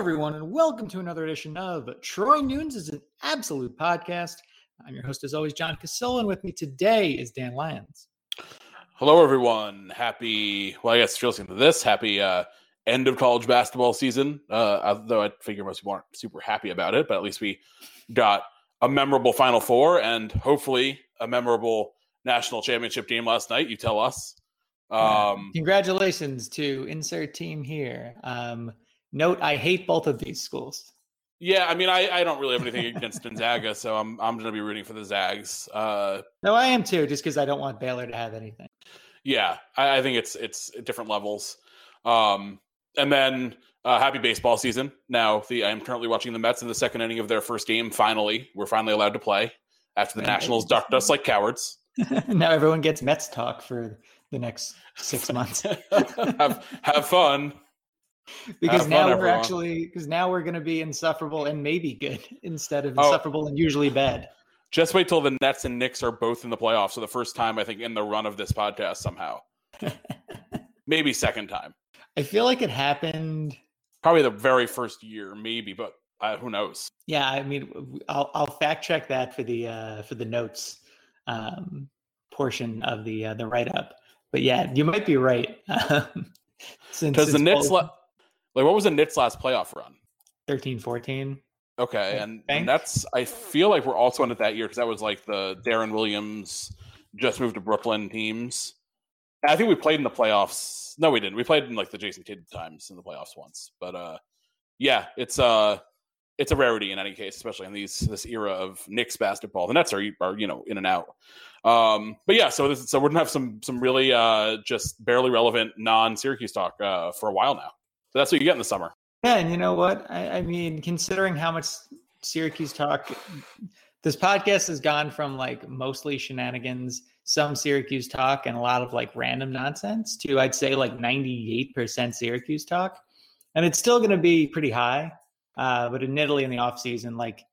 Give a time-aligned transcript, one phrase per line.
[0.00, 4.36] everyone, and welcome to another edition of Troy Nunes is an Absolute Podcast.
[4.86, 8.08] I'm your host, as always, John Cassillo, and with me today is Dan Lyons.
[8.94, 9.92] Hello, everyone.
[9.94, 11.82] Happy, well, I guess you're listening to this.
[11.82, 12.44] Happy uh,
[12.86, 14.40] end of college basketball season.
[14.48, 17.60] Uh, although I figure most people aren't super happy about it, but at least we
[18.14, 18.44] got
[18.80, 21.92] a memorable Final Four and hopefully a memorable
[22.24, 23.68] national championship game last night.
[23.68, 24.34] You tell us.
[24.90, 28.14] Um, Congratulations to insert team here.
[28.24, 28.72] Um,
[29.12, 30.92] note, I hate both of these schools.
[31.38, 34.46] Yeah, I mean, I, I don't really have anything against Gonzaga, so I'm I'm going
[34.46, 35.68] to be rooting for the Zags.
[35.72, 38.68] Uh, no, I am too, just because I don't want Baylor to have anything.
[39.24, 41.56] Yeah, I, I think it's it's different levels.
[42.04, 42.60] Um,
[42.98, 44.92] and then uh, happy baseball season.
[45.08, 47.66] Now, the I am currently watching the Mets in the second inning of their first
[47.66, 47.90] game.
[47.90, 49.52] Finally, we're finally allowed to play
[49.96, 51.78] after the Nationals ducked us like cowards.
[52.28, 53.98] now everyone gets Mets talk for
[54.30, 55.62] the next six months.
[55.90, 57.54] have have fun.
[58.60, 59.38] Because now we're everyone.
[59.38, 63.04] actually because now we're going to be insufferable and maybe good instead of oh.
[63.04, 64.28] insufferable oh, and usually bad.
[64.70, 67.34] Just wait till the Nets and Knicks are both in the playoffs for the first
[67.34, 67.58] time.
[67.58, 69.40] I think in the run of this podcast somehow.
[70.86, 71.74] maybe second time.
[72.16, 73.56] I feel like it happened
[74.02, 76.90] probably the very first year, maybe, but uh, who knows?
[77.06, 80.80] Yeah, I mean, I'll, I'll fact check that for the uh, for the notes
[81.26, 81.88] um,
[82.30, 83.94] portion of the uh, the write up.
[84.32, 85.58] But yeah, you might be right.
[87.00, 87.90] Because the Knicks, both...
[88.54, 89.94] like, what was the Knicks last playoff run?
[90.46, 91.38] 13 14.
[91.78, 94.86] Okay, and, and that's I feel like we're also in it that year because that
[94.86, 96.74] was like the Deron Williams
[97.16, 98.74] just moved to Brooklyn teams.
[99.42, 100.98] And I think we played in the playoffs.
[100.98, 101.36] No, we didn't.
[101.36, 103.72] We played in like the Jason Kidd times in the playoffs once.
[103.80, 104.18] But uh,
[104.78, 105.78] yeah, it's uh
[106.36, 109.66] it's a rarity in any case, especially in these this era of Knicks basketball.
[109.66, 111.14] The Nets are are you know in and out.
[111.64, 115.30] Um, but yeah, so this, so we're gonna have some some really uh, just barely
[115.30, 117.70] relevant non Syracuse talk uh, for a while now.
[118.10, 118.92] So that's what you get in the summer.
[119.22, 120.10] Yeah, and you know what?
[120.10, 121.66] I, I mean, considering how much
[122.22, 123.10] Syracuse talk,
[124.02, 128.92] this podcast has gone from like mostly shenanigans, some Syracuse talk, and a lot of
[128.92, 132.98] like random nonsense to I'd say like ninety eight percent Syracuse talk,
[133.54, 135.12] and it's still going to be pretty high.
[135.56, 137.44] Uh, but admittedly, in the off season, like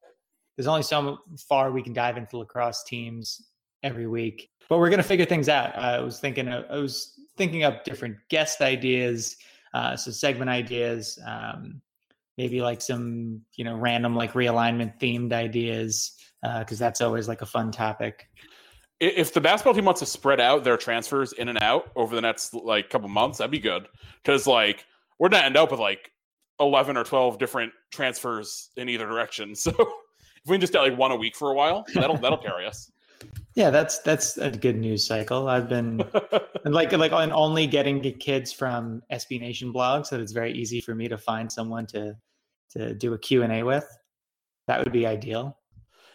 [0.56, 3.42] there's only so far we can dive into lacrosse teams
[3.84, 4.50] every week.
[4.70, 5.76] But we're gonna figure things out.
[5.76, 9.38] Uh, I was thinking, I was thinking up different guest ideas,
[9.74, 11.82] uh, some segment ideas, um,
[12.38, 17.42] maybe like some you know random like realignment themed ideas because uh, that's always like
[17.42, 18.28] a fun topic.
[19.00, 22.22] If the basketball team wants to spread out their transfers in and out over the
[22.22, 23.88] next like couple months, that'd be good.
[24.24, 24.86] Because like
[25.20, 26.12] we're gonna end up with like
[26.60, 29.54] eleven or twelve different transfers in either direction.
[29.66, 29.72] So
[30.44, 32.66] if we can just get like one a week for a while, that'll that'll carry
[32.66, 32.90] us.
[33.58, 35.50] Yeah, that's that's a good news cycle.
[35.50, 36.04] I've been
[36.64, 40.80] and like like and only getting kids from SB Nation blogs, so it's very easy
[40.80, 42.16] for me to find someone to
[42.74, 43.84] to do a Q and A with.
[44.68, 45.58] That would be ideal.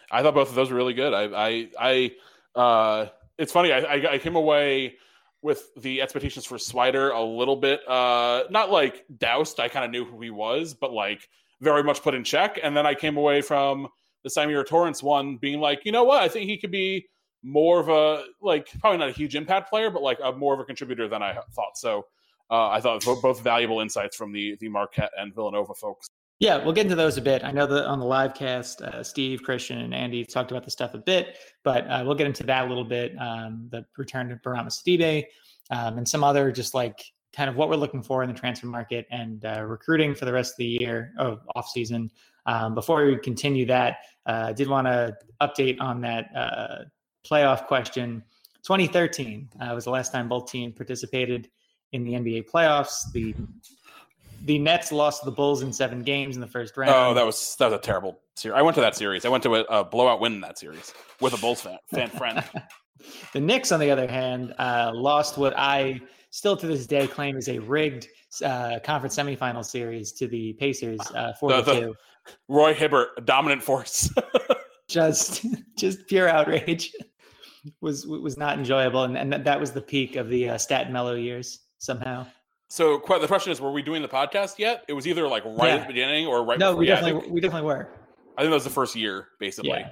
[0.09, 1.13] I thought both of those were really good.
[1.13, 2.11] I I
[2.55, 3.73] I uh, it's funny.
[3.73, 4.95] I, I, I came away
[5.41, 9.59] with the expectations for Swider a little bit uh not like doused.
[9.59, 11.27] I kind of knew who he was, but like
[11.59, 12.57] very much put in check.
[12.63, 13.89] And then I came away from
[14.23, 16.23] the Symir Torrence one being like, you know what?
[16.23, 17.05] I think he could be
[17.43, 20.59] more of a like probably not a huge impact player, but like a more of
[20.59, 21.77] a contributor than I thought.
[21.77, 22.05] So
[22.49, 26.07] uh, I thought both valuable insights from the the Marquette and Villanova folks.
[26.39, 27.43] Yeah, we'll get into those a bit.
[27.43, 30.71] I know that on the live cast, uh, Steve, Christian, and Andy talked about the
[30.71, 33.15] stuff a bit, but uh, we'll get into that a little bit.
[33.17, 35.25] Um, the return to Bourama Sidibe
[35.69, 37.01] um, and some other just like
[37.33, 40.33] kind of what we're looking for in the transfer market and uh, recruiting for the
[40.33, 42.11] rest of the year of oh, off season.
[42.45, 46.83] Um, before we continue that, uh, I did want to update on that uh,
[47.29, 48.23] playoff question.
[48.63, 51.49] 2013 uh, was the last time both teams participated
[51.91, 53.11] in the NBA playoffs.
[53.11, 53.35] The
[54.45, 56.91] the Nets lost to the Bulls in seven games in the first round.
[56.93, 58.57] Oh, that was that was a terrible series.
[58.57, 59.25] I went to that series.
[59.25, 62.09] I went to a, a blowout win in that series with a Bulls fan, fan
[62.09, 62.43] friend.
[63.33, 67.37] the Knicks, on the other hand, uh, lost what I still to this day claim
[67.37, 68.07] is a rigged
[68.43, 71.95] uh, conference semifinal series to the Pacers, uh, four two.
[72.47, 74.09] Roy Hibbert, dominant force.
[74.87, 75.45] just
[75.77, 76.93] just pure outrage
[77.81, 81.15] was was not enjoyable, and, and that was the peak of the uh, Stat Melo
[81.15, 82.25] years somehow.
[82.69, 84.83] So the question is, were we doing the podcast yet?
[84.87, 85.75] It was either like right yeah.
[85.75, 86.57] at the beginning or right.
[86.57, 87.89] No, before, we definitely we definitely were.
[88.37, 89.69] I think that was the first year, basically.
[89.69, 89.91] Yeah.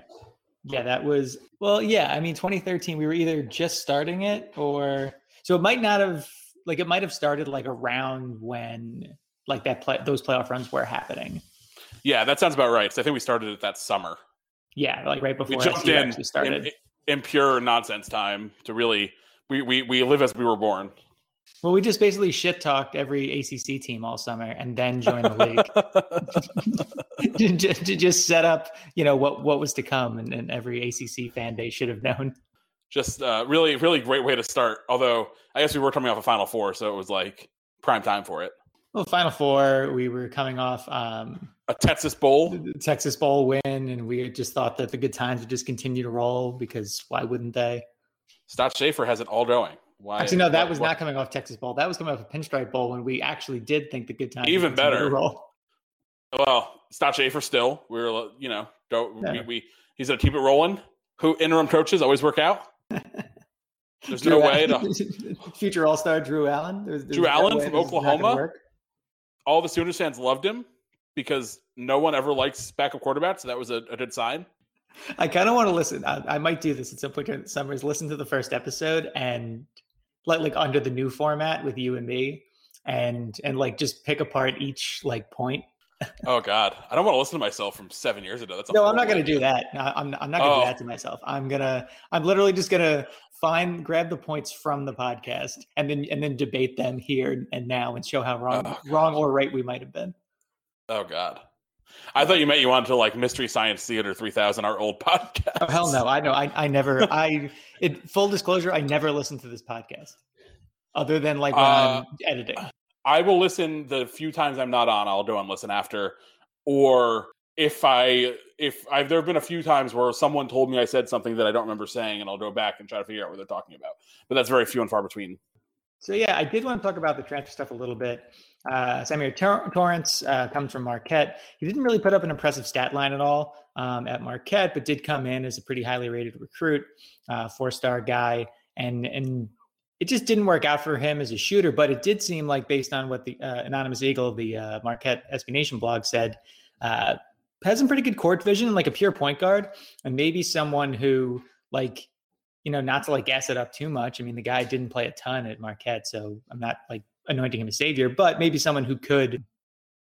[0.63, 1.81] yeah, that was well.
[1.81, 5.13] Yeah, I mean, 2013, we were either just starting it or
[5.43, 6.27] so it might not have
[6.65, 9.15] like it might have started like around when
[9.47, 11.41] like that play those playoff runs were happening.
[12.03, 12.91] Yeah, that sounds about right.
[12.91, 14.17] So I think we started it that summer.
[14.75, 16.71] Yeah, like right before we jumped in, started.
[17.07, 19.13] In pure nonsense time to really
[19.49, 20.91] we, we we live as we were born.
[21.63, 25.45] Well, we just basically shit talked every ACC team all summer and then joined the
[25.45, 25.65] league
[27.37, 30.87] to, to, just set up, you know, what what was to come, and, and every
[30.87, 32.33] ACC fan base should have known.
[32.89, 34.79] Just uh, really, really great way to start.
[34.89, 37.49] Although I guess we were coming off a Final Four, so it was like
[37.83, 38.51] prime time for it.
[38.93, 44.05] Well, Final Four, we were coming off um, a Texas Bowl, Texas Bowl win, and
[44.05, 47.53] we just thought that the good times would just continue to roll because why wouldn't
[47.53, 47.83] they?
[48.47, 49.77] Scott Shafer has it all going.
[49.97, 50.19] Why?
[50.19, 51.73] Actually, no, that was not coming off Texas Bowl.
[51.73, 54.49] That was coming off a Pinstripe Bowl when we actually did think the good times.
[54.49, 55.09] Even better.
[55.09, 55.41] roll.
[56.37, 57.83] Well, Scott Shafer still.
[57.89, 59.63] We were, you know, don't we, we,
[59.95, 60.79] He's gonna keep it rolling.
[61.19, 62.63] Who interim coaches always work out.
[64.07, 66.85] There's no way to future All Star Drew Allen.
[66.85, 68.49] There's, there's Drew Allen from Oklahoma.
[69.45, 70.65] All the Sooners fans loved him
[71.15, 73.41] because no one ever likes backup quarterbacks.
[73.41, 74.45] So that was a, a good sign.
[75.17, 76.03] I kind of want to listen.
[76.05, 77.83] I, I, might do this at some point summers.
[77.83, 79.65] Listen to the first episode and
[80.25, 82.43] like like under the new format with you and me,
[82.85, 85.63] and and like just pick apart each like point.
[86.25, 88.55] Oh God, I don't want to listen to myself from seven years ago.
[88.55, 89.67] That's no, I'm not going to do that.
[89.73, 90.61] I'm I'm not going to oh.
[90.61, 91.19] do that to myself.
[91.23, 93.07] I'm gonna I'm literally just gonna
[93.39, 97.67] find grab the points from the podcast and then and then debate them here and
[97.67, 100.13] now and show how wrong oh, wrong or right we might have been.
[100.89, 101.39] Oh God.
[102.15, 105.57] I thought you meant you wanted to like Mystery Science Theater 3000, our old podcast.
[105.61, 106.05] Oh hell no!
[106.05, 106.31] I know.
[106.31, 107.03] I, I never.
[107.11, 107.51] I
[107.81, 108.71] it, full disclosure.
[108.71, 110.13] I never listened to this podcast,
[110.95, 112.55] other than like when uh, I'm editing.
[113.05, 115.07] I will listen the few times I'm not on.
[115.07, 116.15] I'll go and listen after,
[116.65, 117.27] or
[117.57, 120.85] if I if I've there have been a few times where someone told me I
[120.85, 123.23] said something that I don't remember saying, and I'll go back and try to figure
[123.23, 123.93] out what they're talking about.
[124.29, 125.37] But that's very few and far between.
[125.99, 128.23] So yeah, I did want to talk about the transfer stuff a little bit.
[128.69, 131.41] Uh, Symir Tor- Torrence uh, comes from Marquette.
[131.59, 134.83] He didn't really put up an impressive stat line at all um, at Marquette, but
[134.83, 136.83] did come in as a pretty highly rated recruit,
[137.29, 138.47] uh, four star guy,
[138.77, 139.49] and and
[140.01, 141.71] it just didn't work out for him as a shooter.
[141.71, 145.31] But it did seem like, based on what the uh, anonymous Eagle, the uh, Marquette
[145.31, 146.39] SB Nation blog said,
[146.81, 147.15] uh,
[147.63, 149.69] has some pretty good court vision, like a pure point guard,
[150.03, 152.09] and maybe someone who like
[152.63, 154.19] you know, not to like gas it up too much.
[154.19, 157.59] I mean, the guy didn't play a ton at Marquette, so I'm not like anointing
[157.59, 159.43] him a savior, but maybe someone who could,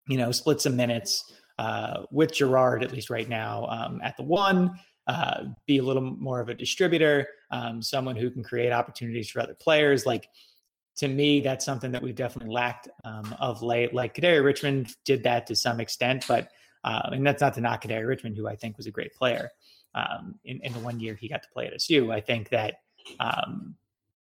[0.08, 4.22] you know, split some minutes uh, with Girard at least right now um, at the
[4.22, 9.28] one, uh, be a little more of a distributor, um, someone who can create opportunities
[9.30, 10.06] for other players.
[10.06, 10.28] Like
[10.96, 13.94] to me, that's something that we've definitely lacked um, of late.
[13.94, 16.50] Like Kadary Richmond did that to some extent, but
[16.84, 19.50] uh, and that's not to knock Kadary Richmond, who I think was a great player
[19.94, 22.12] um, in, in the one year he got to play at SU.
[22.12, 22.76] I think that
[23.18, 23.76] um,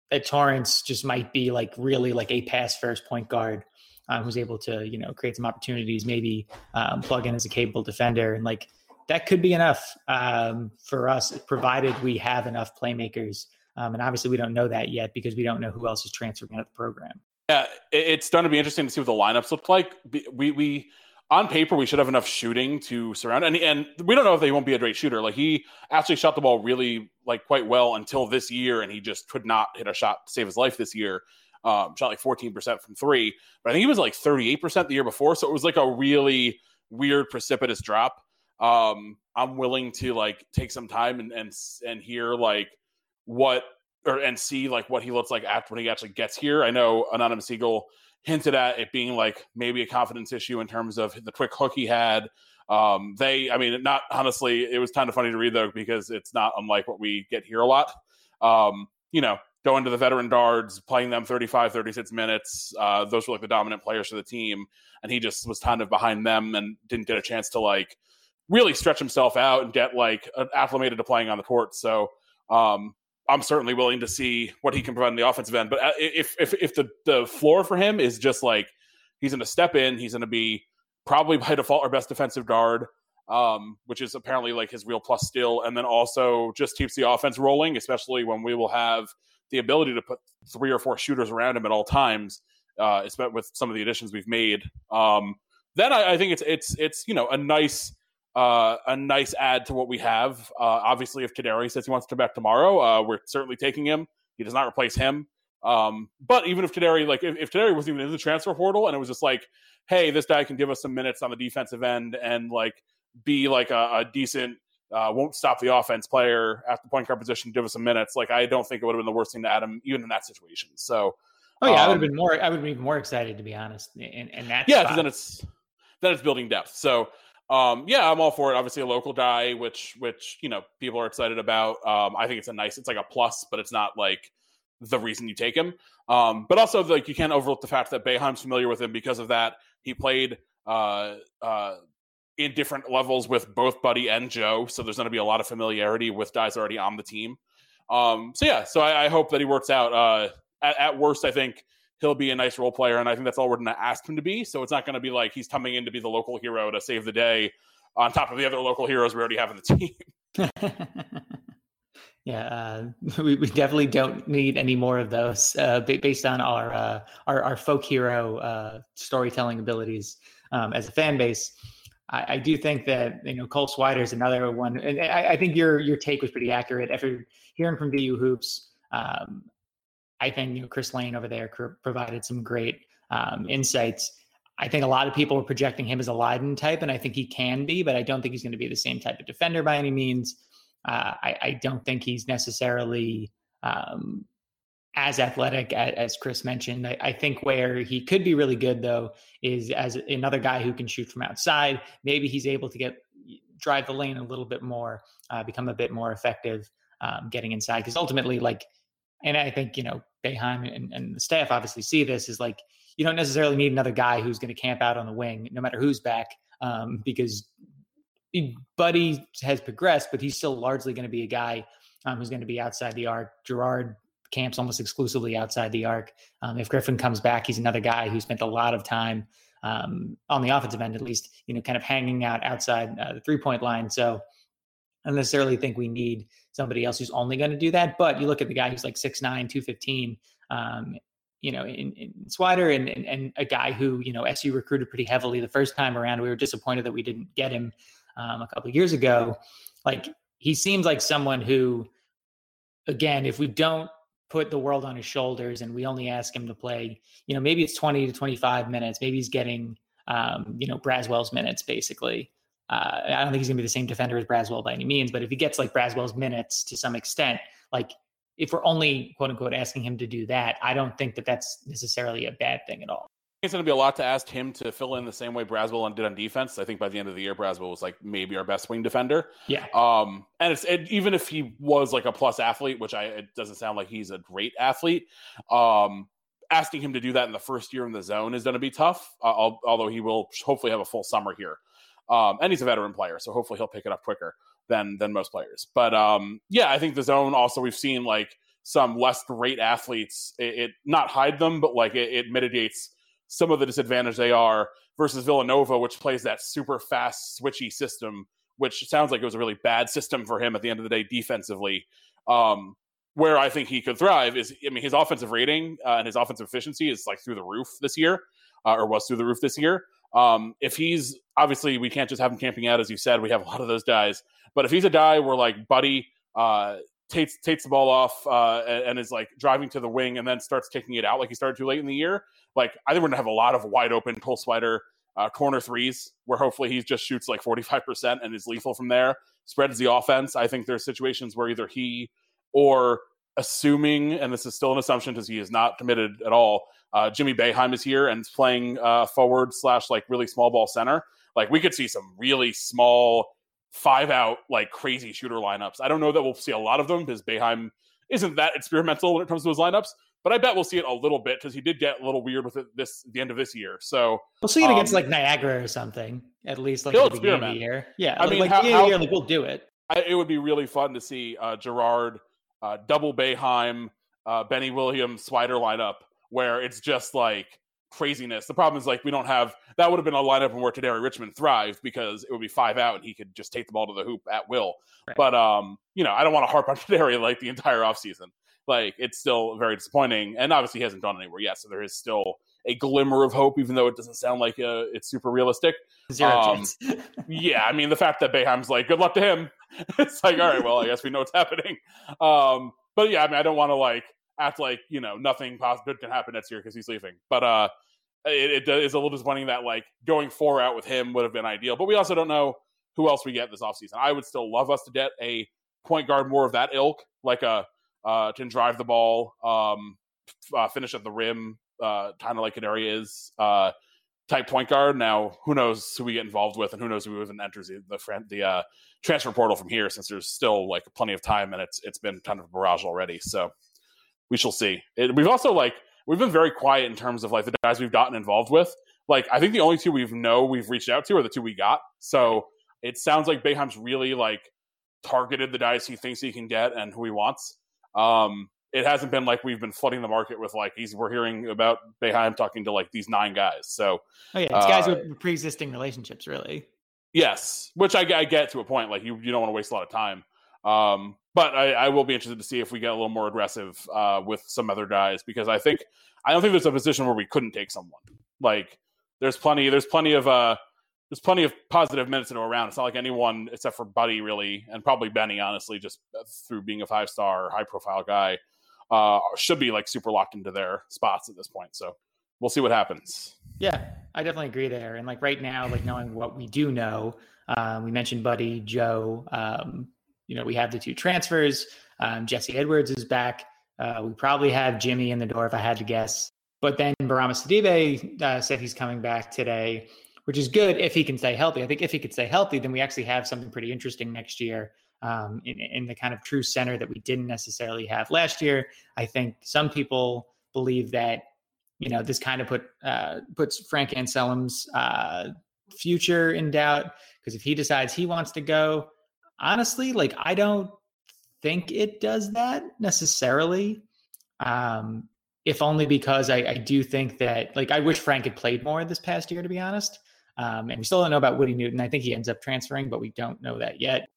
[0.09, 3.63] that Torrence just might be like really like a pass first point guard
[4.09, 7.49] um, who's able to you know create some opportunities, maybe um, plug in as a
[7.49, 8.67] capable defender, and like
[9.11, 13.47] that could be enough um, for us, provided we have enough playmakers.
[13.75, 16.13] Um, and obviously, we don't know that yet because we don't know who else is
[16.13, 17.19] transferring out of the program.
[17.49, 19.95] Yeah, it's going to be interesting to see what the lineups look like.
[20.31, 20.89] We we
[21.29, 24.39] on paper we should have enough shooting to surround and and we don't know if
[24.39, 27.65] they won't be a great shooter like he actually shot the ball really like quite
[27.65, 30.57] well until this year and he just could not hit a shot to save his
[30.57, 31.21] life this year
[31.63, 33.33] um, shot like 14% from three
[33.63, 35.89] but i think he was like 38% the year before so it was like a
[35.89, 36.59] really
[36.89, 38.21] weird precipitous drop
[38.61, 41.51] um, i'm willing to like take some time and and
[41.85, 42.69] and hear like
[43.25, 43.63] what
[44.05, 46.71] or and see like what he looks like after when he actually gets here i
[46.71, 47.87] know anonymous eagle
[48.23, 51.73] hinted at it being like maybe a confidence issue in terms of the quick hook
[51.75, 52.27] he had.
[52.69, 56.09] Um, they, I mean, not honestly, it was kind of funny to read though because
[56.09, 57.91] it's not unlike what we get here a lot.
[58.41, 62.73] Um, you know, going to the veteran guards, playing them 35, 36 minutes.
[62.79, 64.65] Uh, those were like the dominant players for the team.
[65.03, 67.97] And he just was kind of behind them and didn't get a chance to like
[68.51, 71.73] really stretch himself out and get like acclimated to playing on the court.
[71.73, 72.09] So,
[72.49, 72.93] um,
[73.29, 75.69] I'm certainly willing to see what he can provide in the offensive end.
[75.69, 78.67] But uh, if if if the the floor for him is just like
[79.19, 80.65] he's going to step in, he's going to be
[81.05, 82.87] probably by default our best defensive guard,
[83.29, 87.09] um, which is apparently like his real plus still, and then also just keeps the
[87.09, 89.07] offense rolling, especially when we will have
[89.51, 90.19] the ability to put
[90.51, 92.41] three or four shooters around him at all times.
[92.79, 95.35] Uh, with some of the additions we've made, um,
[95.75, 97.93] then I, I think it's it's it's you know a nice
[98.35, 100.51] uh, a nice add to what we have.
[100.59, 103.85] Uh, obviously, if Kadary says he wants to come back tomorrow, uh, we're certainly taking
[103.85, 104.07] him.
[104.37, 105.27] He does not replace him.
[105.63, 108.87] Um, but even if Kadary, like if, if Kadary was even in the transfer portal
[108.87, 109.47] and it was just like,
[109.87, 112.83] hey, this guy can give us some minutes on the defensive end and like
[113.23, 114.57] be like a, a decent,
[114.91, 118.15] uh, won't stop the offense player at the point guard position, give us some minutes.
[118.15, 120.01] Like I don't think it would have been the worst thing to add him even
[120.01, 120.69] in that situation.
[120.75, 121.15] So,
[121.61, 122.41] oh yeah, um, I would have been more.
[122.41, 123.95] I would be more excited to be honest.
[123.95, 125.45] And that, yeah, because then it's
[126.01, 126.71] then it's building depth.
[126.73, 127.09] So
[127.51, 128.55] um, yeah, I'm all for it.
[128.55, 131.85] Obviously, a local guy, which which you know people are excited about.
[131.85, 132.77] Um, I think it's a nice.
[132.77, 134.31] It's like a plus, but it's not like
[134.79, 135.73] the reason you take him.
[136.07, 139.19] Um, but also, like you can't overlook the fact that Boeheim's familiar with him because
[139.19, 139.55] of that.
[139.81, 141.75] He played uh, uh,
[142.37, 145.41] in different levels with both Buddy and Joe, so there's going to be a lot
[145.41, 147.35] of familiarity with guys already on the team.
[147.89, 149.91] Um, so yeah, so I, I, hope that he works out.
[149.91, 150.29] Uh,
[150.61, 151.65] at, at, worst, I think
[152.01, 154.07] he'll be a nice role player, and I think that's all we're going to ask
[154.09, 154.43] him to be.
[154.43, 156.69] So it's not going to be like he's coming in to be the local hero
[156.71, 157.53] to save the day,
[157.95, 159.89] on top of the other local heroes we already have in the team.
[162.25, 162.85] yeah, uh,
[163.23, 167.43] we, we definitely don't need any more of those uh, based on our, uh, our,
[167.43, 170.17] our folk hero uh, storytelling abilities
[170.51, 171.51] um, as a fan base.
[172.13, 175.55] I, do think that you know Cole Swider is another one, and I, I, think
[175.55, 176.91] your your take was pretty accurate.
[176.91, 179.43] After hearing from VU Hoops, um,
[180.21, 181.49] I think you know Chris Lane over there
[181.83, 184.11] provided some great um, insights.
[184.57, 186.97] I think a lot of people are projecting him as a Lydon type, and I
[186.97, 189.19] think he can be, but I don't think he's going to be the same type
[189.19, 190.35] of defender by any means.
[190.87, 194.25] Uh, I, I, don't think he's necessarily um,
[194.95, 196.87] as athletic as, as Chris mentioned.
[196.87, 199.11] I, I, think where he could be really good though
[199.43, 201.81] is as another guy who can shoot from outside.
[202.03, 202.97] Maybe he's able to get
[203.59, 206.69] drive the lane a little bit more, uh, become a bit more effective
[207.01, 207.81] um, getting inside.
[207.81, 208.65] Because ultimately, like,
[209.23, 212.59] and I think you know Boeheim and, and the staff obviously see this is like
[212.97, 215.61] you don't necessarily need another guy who's going to camp out on the wing, no
[215.61, 216.27] matter who's back,
[216.61, 217.47] um, because
[218.77, 221.65] Buddy has progressed, but he's still largely going to be a guy
[222.05, 223.31] um, who's going to be outside the arc.
[223.45, 223.95] Girard
[224.31, 226.11] camps almost exclusively outside the arc.
[226.41, 229.27] Um, if Griffin comes back, he's another guy who spent a lot of time
[229.63, 233.13] um, on the offensive end, at least, you know, kind of hanging out outside uh,
[233.13, 233.89] the three point line.
[233.89, 234.21] So
[235.03, 237.97] I don't necessarily think we need somebody else who's only going to do that.
[237.97, 240.17] But you look at the guy who's like 6'9, 215,
[240.49, 240.95] um,
[241.41, 244.89] you know, in, in Swider and, and, and, a guy who, you know, SU recruited
[244.89, 246.21] pretty heavily the first time around.
[246.21, 247.73] We were disappointed that we didn't get him
[248.15, 249.37] um, a couple years ago.
[249.85, 251.87] Like he seems like someone who,
[252.87, 253.89] again, if we don't
[254.29, 257.41] put the world on his shoulders and we only ask him to play, you know,
[257.41, 258.99] maybe it's 20 to 25 minutes.
[259.01, 259.77] Maybe he's getting,
[260.07, 262.31] um, you know, Braswell's minutes basically.
[262.71, 264.85] Uh, I don't think he's going to be the same defender as Braswell by any
[264.85, 267.39] means, but if he gets like Braswell's minutes to some extent,
[267.71, 267.91] like
[268.37, 271.59] if we're only quote unquote asking him to do that, I don't think that that's
[271.67, 273.11] necessarily a bad thing at all
[273.41, 275.43] it's going to be a lot to ask him to fill in the same way
[275.43, 276.59] Braswell did on defense.
[276.59, 278.83] I think by the end of the year, Braswell was like maybe our best wing
[278.83, 279.29] defender.
[279.47, 279.65] Yeah.
[279.73, 283.33] Um, and it's it, even if he was like a plus athlete, which I it
[283.35, 285.07] doesn't sound like he's a great athlete.
[285.49, 286.07] Um,
[286.51, 288.59] asking him to do that in the first year in the zone is going to
[288.59, 289.11] be tough.
[289.23, 291.57] Uh, although he will hopefully have a full summer here.
[292.11, 294.35] Um, and he's a veteran player, so hopefully he'll pick it up quicker
[294.67, 295.67] than than most players.
[295.73, 300.33] But um, yeah, I think the zone also we've seen like some less great athletes.
[300.37, 302.89] It, it not hide them, but like it, it mitigates
[303.27, 308.27] some of the disadvantage they are versus Villanova, which plays that super fast, switchy system,
[308.57, 310.83] which sounds like it was a really bad system for him at the end of
[310.83, 311.85] the day defensively.
[312.27, 312.75] Um,
[313.13, 316.15] where I think he could thrive is, I mean, his offensive rating uh, and his
[316.15, 318.21] offensive efficiency is like through the roof this year,
[318.65, 319.85] uh, or was through the roof this year.
[320.13, 323.21] Um, if he's obviously, we can't just have him camping out, as you said.
[323.21, 324.23] We have a lot of those guys,
[324.55, 326.77] but if he's a guy where like Buddy uh,
[327.09, 330.27] takes takes the ball off uh, and, and, is like driving to the wing and
[330.27, 332.23] then starts kicking it out like he started too late in the year.
[332.55, 334.79] Like I think we're gonna have a lot of wide open Cole Swider
[335.17, 338.73] uh, corner threes where hopefully he just shoots like forty five percent and is lethal
[338.73, 339.15] from there.
[339.45, 340.35] Spreads the offense.
[340.35, 342.09] I think there's situations where either he
[342.53, 343.01] or
[343.37, 346.63] assuming, and this is still an assumption because he is not committed at all.
[346.93, 350.67] Uh, Jimmy Boeheim is here and is playing uh, forward slash like really small ball
[350.67, 351.03] center.
[351.35, 353.27] Like we could see some really small
[353.71, 355.75] five out like crazy shooter lineups.
[355.81, 357.69] I don't know that we'll see a lot of them because Boeheim
[358.09, 359.87] isn't that experimental when it comes to his lineups,
[360.23, 362.21] but I bet we'll see it a little bit because he did get a little
[362.21, 363.77] weird with it this the end of this year.
[363.79, 367.21] So we'll see it um, against like Niagara or something at least like at the
[367.21, 367.87] beginning of the year.
[367.97, 369.69] Yeah, I mean, like, how, how, year, like we'll do it.
[369.89, 372.19] I, it would be really fun to see uh, Girard
[372.61, 373.89] uh, double Boeheim,
[374.25, 375.95] uh, Benny Williams, Swider lineup
[376.31, 377.59] where it's just like
[377.91, 378.47] craziness.
[378.47, 381.03] The problem is like we don't have that would have been a lineup where Kadary
[381.03, 383.85] Richmond thrived because it would be five out and he could just take the ball
[383.87, 384.75] to the hoop at will.
[385.07, 385.17] Right.
[385.17, 388.27] But um, you know, I don't want to harp on Kadary like the entire offseason.
[388.67, 391.57] Like it's still very disappointing, and obviously he hasn't gone anywhere yet.
[391.57, 392.35] So there is still
[392.65, 395.75] a glimmer of hope, even though it doesn't sound like uh, it's super realistic.
[396.11, 396.65] Zero um,
[397.27, 399.49] yeah, I mean the fact that Boeheim's like, good luck to him.
[399.99, 401.77] it's like, all right, well, I guess we know what's happening.
[402.19, 404.03] Um, but yeah, I mean, I don't want to like
[404.41, 407.13] act like you know nothing possible can happen next year because he's leaving.
[407.29, 407.69] But uh,
[408.25, 411.33] it, it is a little disappointing that like going four out with him would have
[411.33, 411.75] been ideal.
[411.75, 412.55] But we also don't know
[412.95, 413.93] who else we get this offseason.
[413.97, 415.47] I would still love us to get a
[415.85, 417.65] point guard more of that ilk, like a
[418.03, 419.97] uh, can drive the ball, um,
[420.55, 423.71] uh, finish at the rim, uh, kind of like Kadary is uh,
[424.27, 424.97] type point guard.
[424.97, 427.83] Now, who knows who we get involved with, and who knows who even enters the
[427.89, 428.63] the, the uh,
[429.03, 432.19] transfer portal from here, since there's still like plenty of time, and it's it's been
[432.21, 433.19] kind of a barrage already.
[433.21, 433.51] So
[434.31, 434.81] we shall see.
[434.95, 435.75] It, we've also like
[436.07, 438.73] we've been very quiet in terms of like the guys we've gotten involved with.
[439.07, 441.41] Like I think the only two we've know we've reached out to are the two
[441.41, 441.81] we got.
[441.99, 442.47] So
[442.81, 444.49] it sounds like Boeheim's really like
[445.03, 447.57] targeted the guys he thinks he can get and who he wants.
[447.93, 451.49] Um, it hasn't been like we've been flooding the market with like he's we're hearing
[451.49, 453.63] about Boeheim talking to like these nine guys.
[453.67, 453.99] So
[454.33, 456.65] oh yeah, it's uh, guys with pre-existing relationships, really.
[457.13, 458.89] Yes, which I, I, get to a point.
[458.89, 460.23] Like you, you don't want to waste a lot of time.
[460.63, 463.27] Um, but I, I, will be interested to see if we get a little more
[463.27, 465.83] aggressive uh, with some other guys because I think
[466.23, 468.01] I don't think there's a position where we couldn't take someone.
[468.39, 468.77] Like
[469.19, 470.57] there's plenty, there's plenty of uh,
[471.09, 472.69] there's plenty of positive minutes to go around.
[472.69, 475.99] It's not like anyone except for Buddy really, and probably Benny, honestly, just
[476.47, 478.37] through being a five star, high profile guy,
[478.91, 481.75] uh, should be like super locked into their spots at this point.
[481.75, 481.95] So
[482.39, 483.35] we'll see what happens.
[483.59, 484.95] Yeah, I definitely agree there.
[484.95, 487.15] And like right now, like knowing what we do know,
[487.57, 489.25] um, we mentioned Buddy, Joe.
[489.31, 489.87] Um,
[490.31, 491.67] you know, we have the two transfers.
[491.99, 493.43] Um, Jesse Edwards is back.
[493.77, 496.31] Uh, we probably have Jimmy in the door if I had to guess.
[496.61, 499.89] But then Bourama Sidibe uh, said he's coming back today,
[500.23, 501.63] which is good if he can stay healthy.
[501.63, 504.39] I think if he could stay healthy, then we actually have something pretty interesting next
[504.39, 504.71] year
[505.01, 508.67] um, in, in the kind of true center that we didn't necessarily have last year.
[508.95, 511.23] I think some people believe that
[511.79, 515.29] you know this kind of put uh, puts Frank Anselm's uh,
[515.77, 518.87] future in doubt because if he decides he wants to go,
[519.41, 520.69] honestly, like I don't
[521.41, 523.81] think it does that necessarily.
[524.39, 525.09] Um,
[525.43, 528.85] if only because I, I, do think that like I wish Frank had played more
[528.85, 529.99] this past year, to be honest.
[530.37, 531.81] Um, and we still don't know about Woody Newton.
[531.81, 534.07] I think he ends up transferring, but we don't know that yet.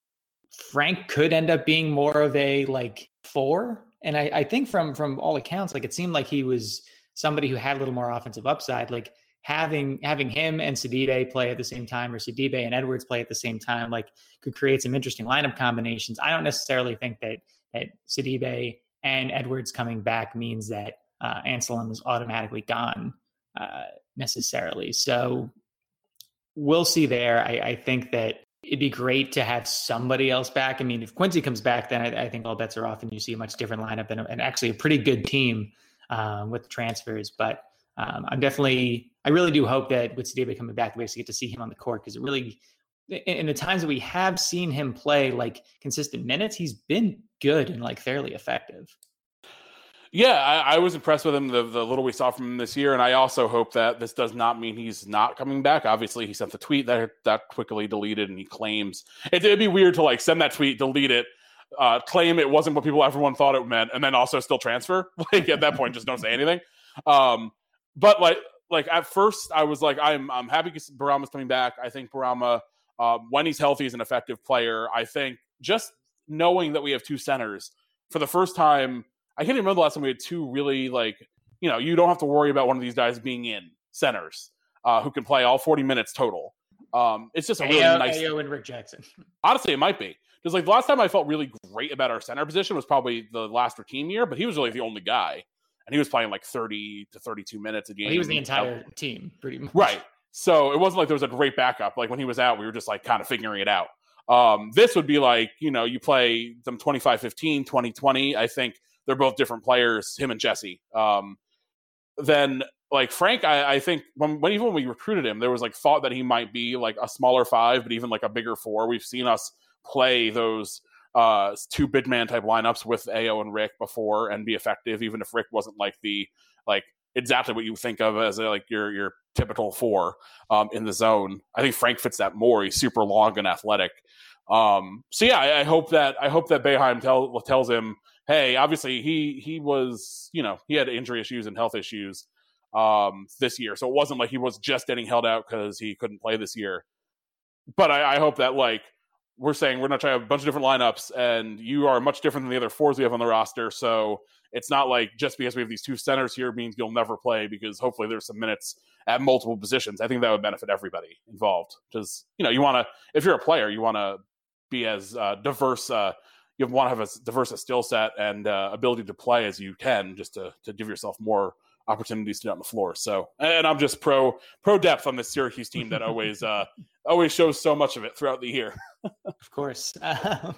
[0.70, 3.84] Frank could end up being more of a like four.
[4.02, 6.82] And I, I think from from all accounts, like it seemed like he was
[7.14, 8.90] somebody who had a little more offensive upside.
[8.90, 9.12] Like
[9.44, 13.20] having having him and Sidibe play at the same time or Sidibe and Edwards play
[13.20, 14.08] at the same time like
[14.40, 16.18] could create some interesting lineup combinations.
[16.18, 17.40] I don't necessarily think that
[17.74, 23.12] that Sidibe and Edwards coming back means that uh, Anselm is automatically gone
[23.60, 23.82] uh,
[24.16, 24.92] necessarily.
[24.92, 25.50] So
[26.56, 27.44] we'll see there.
[27.44, 30.80] I, I, think that it'd be great to have somebody else back.
[30.80, 33.12] I mean, if Quincy comes back, then I, I think all bets are off and
[33.12, 35.72] you see a much different lineup and, and actually a pretty good team
[36.10, 37.30] um, with transfers.
[37.30, 37.62] But
[37.96, 41.26] um, I'm definitely, I really do hope that with Sidibe coming back, we actually get
[41.26, 42.60] to see him on the court because it really,
[43.08, 47.70] in the times that we have seen him play like consistent minutes, he's been good
[47.70, 48.88] and like fairly effective.
[50.10, 52.76] Yeah, I, I, was impressed with him the, the little we saw from him this
[52.76, 55.84] year, and I also hope that this does not mean he's not coming back.
[55.84, 59.66] Obviously, he sent the tweet that that quickly deleted, and he claims it, would be
[59.66, 61.26] weird to like send that tweet, delete it,
[61.80, 65.10] uh, claim it wasn't what people everyone thought it meant, and then also still transfer.
[65.32, 66.60] Like at that point, just don't say anything.
[67.06, 67.50] Um,
[67.96, 68.38] but like
[68.70, 71.74] like at first I was like I'm I'm happy Bourama's coming back.
[71.82, 72.60] I think Bourama
[72.98, 74.88] um, when he's healthy is an effective player.
[74.94, 75.92] I think just
[76.28, 77.70] knowing that we have two centers
[78.10, 79.04] for the first time.
[79.36, 81.16] I can't even remember the last time we had two really like
[81.60, 84.50] you know you don't have to worry about one of these guys being in centers
[84.84, 86.54] uh, who can play all 40 minutes total.
[86.92, 88.16] Um, it's just a really Ayo, nice.
[88.18, 89.02] Ayo and Rick Jackson.
[89.44, 92.20] Honestly, it might be because like the last time I felt really great about our
[92.20, 95.44] center position was probably the last team year, but he was really the only guy
[95.86, 98.06] and he was playing like 30 to 32 minutes a game.
[98.06, 99.74] Well, he was the entire team, pretty much.
[99.74, 100.02] Right.
[100.30, 101.96] So it wasn't like there was a great backup.
[101.96, 103.88] Like when he was out, we were just like kind of figuring it out.
[104.28, 108.36] Um, this would be like, you know, you play them 25 15, 20 20.
[108.36, 108.74] I think
[109.06, 110.80] they're both different players, him and Jesse.
[110.94, 111.36] Um,
[112.16, 115.60] then like Frank, I, I think when, when, even when we recruited him, there was
[115.60, 118.56] like thought that he might be like a smaller five, but even like a bigger
[118.56, 118.88] four.
[118.88, 119.52] We've seen us
[119.84, 120.80] play those
[121.14, 125.20] uh, two big man type lineups with AO and Rick before and be effective, even
[125.20, 126.28] if Rick wasn't like the
[126.66, 130.16] like exactly what you think of as a, like your your typical four
[130.50, 131.40] um, in the zone.
[131.54, 132.64] I think Frank fits that more.
[132.64, 133.92] He's super long and athletic.
[134.50, 137.96] Um, so yeah, I, I, hope that I hope that Boeheim tell, tells him,
[138.26, 142.26] hey, obviously he he was you know he had injury issues and health issues
[142.74, 145.94] um, this year, so it wasn't like he was just getting held out because he
[145.94, 146.84] couldn't play this year.
[147.76, 148.82] But I, I hope that like
[149.36, 152.20] we're saying we're going to try a bunch of different lineups, and you are much
[152.20, 153.70] different than the other fours we have on the roster.
[153.70, 154.20] So
[154.52, 157.48] it's not like just because we have these two centers here means you'll never play
[157.48, 158.76] because hopefully there's some minutes
[159.08, 160.00] at multiple positions.
[160.00, 163.34] I think that would benefit everybody involved because you know you want to if you're
[163.34, 164.18] a player you want to
[164.70, 165.90] be as uh, diverse.
[165.90, 166.12] Uh,
[166.56, 169.58] you want to have as diverse a skill set and uh, ability to play as
[169.58, 171.54] you can, just to to give yourself more
[171.88, 172.94] opportunities to get on the floor.
[172.94, 176.64] So, and I'm just pro pro depth on this Syracuse team that always uh
[177.06, 178.74] always shows so much of it throughout the year.
[179.24, 179.94] of course.
[180.02, 180.54] Um,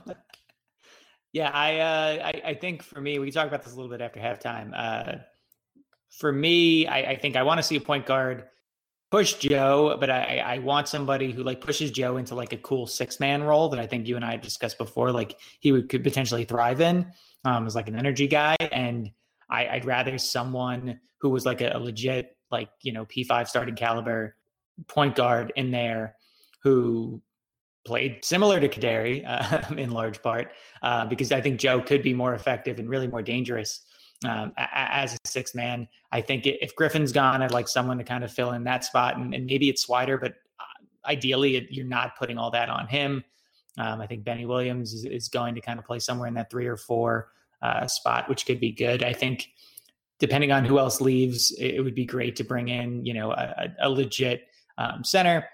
[1.33, 3.91] yeah, I, uh, I I think for me, we can talk about this a little
[3.91, 4.73] bit after halftime.
[4.75, 5.19] Uh,
[6.09, 8.45] for me, I, I think I want to see a point guard
[9.11, 12.87] push Joe, but I, I want somebody who like pushes Joe into like a cool
[12.87, 15.13] six man role that I think you and I discussed before.
[15.13, 17.07] Like he would could potentially thrive in
[17.45, 19.11] um, as like an energy guy and
[19.49, 23.75] I, would rather someone who was like a, a legit, like, you know, P5 starting
[23.75, 24.37] caliber
[24.89, 26.17] point guard in there
[26.63, 27.23] who
[27.87, 32.13] played similar to Kadary uh, in large part, uh, because I think Joe could be
[32.13, 33.83] more effective and really more dangerous
[34.25, 35.89] um, as a six man.
[36.13, 39.17] I think if Griffin's gone, I'd like someone to kind of fill in that spot,
[39.17, 43.25] and, and maybe it's Swider, but uh, ideally you're not putting all that on him.
[43.79, 46.51] Um, I think Benny Williams is, is, going to kind of play somewhere in that
[46.51, 47.29] three or four
[47.63, 49.03] uh, spot, which could be good.
[49.03, 49.49] I think
[50.19, 53.69] depending on who else leaves, it, would be great to bring in, you know, a,
[53.83, 54.47] a legit
[54.79, 55.47] um, center.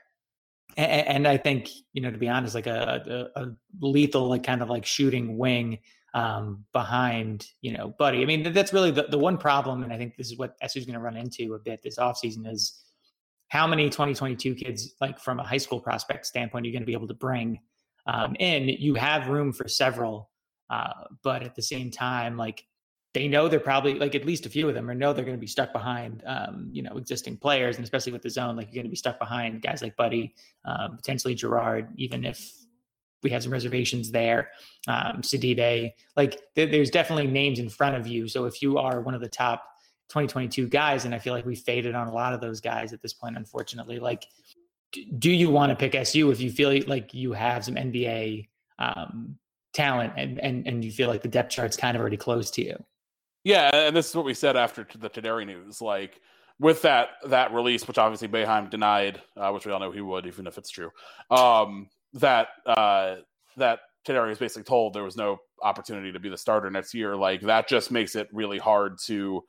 [0.77, 3.47] And, and, I think, you know, to be honest, like a, a, a
[3.81, 5.79] lethal, like kind of like shooting wing
[6.15, 8.23] um, behind, you know, Buddy.
[8.23, 9.83] I mean, that's really the, the one problem.
[9.83, 12.51] And I think this is what SU's going to run into a bit this offseason
[12.51, 12.85] is
[13.49, 16.87] how many 2022 kids, like from a high school prospect standpoint, are you're going to
[16.87, 17.61] be able to bring
[18.07, 18.69] um, in.
[18.69, 20.31] You have room for several,
[20.71, 22.65] uh, but at the same time, like
[23.15, 25.37] they know they're probably like at least a few of them or know they're going
[25.37, 28.69] to be stuck behind um, you know existing players and especially with the zone like
[28.69, 32.53] you're going to be stuck behind guys like buddy um, potentially girard even if
[33.23, 34.51] we have some reservations there
[34.89, 35.93] um, Sidibe.
[36.17, 39.21] like th- there's definitely names in front of you so if you are one of
[39.21, 39.65] the top
[40.09, 43.03] 2022 guys and i feel like we faded on a lot of those guys at
[43.03, 44.27] this point unfortunately like
[45.19, 48.47] do you want to pick su if you feel like you have some nba
[48.79, 49.39] um,
[49.73, 52.65] talent and, and and you feel like the depth chart's kind of already closed to
[52.65, 52.77] you
[53.45, 55.81] yeah, and this is what we said after the Kadary news.
[55.81, 56.21] Like
[56.61, 60.27] with that that release, which obviously Boeheim denied, uh, which we all know he would,
[60.27, 60.91] even if it's true.
[61.31, 63.17] Um, that uh,
[63.57, 67.17] that Kadary was basically told there was no opportunity to be the starter next year.
[67.17, 69.43] Like that just makes it really hard to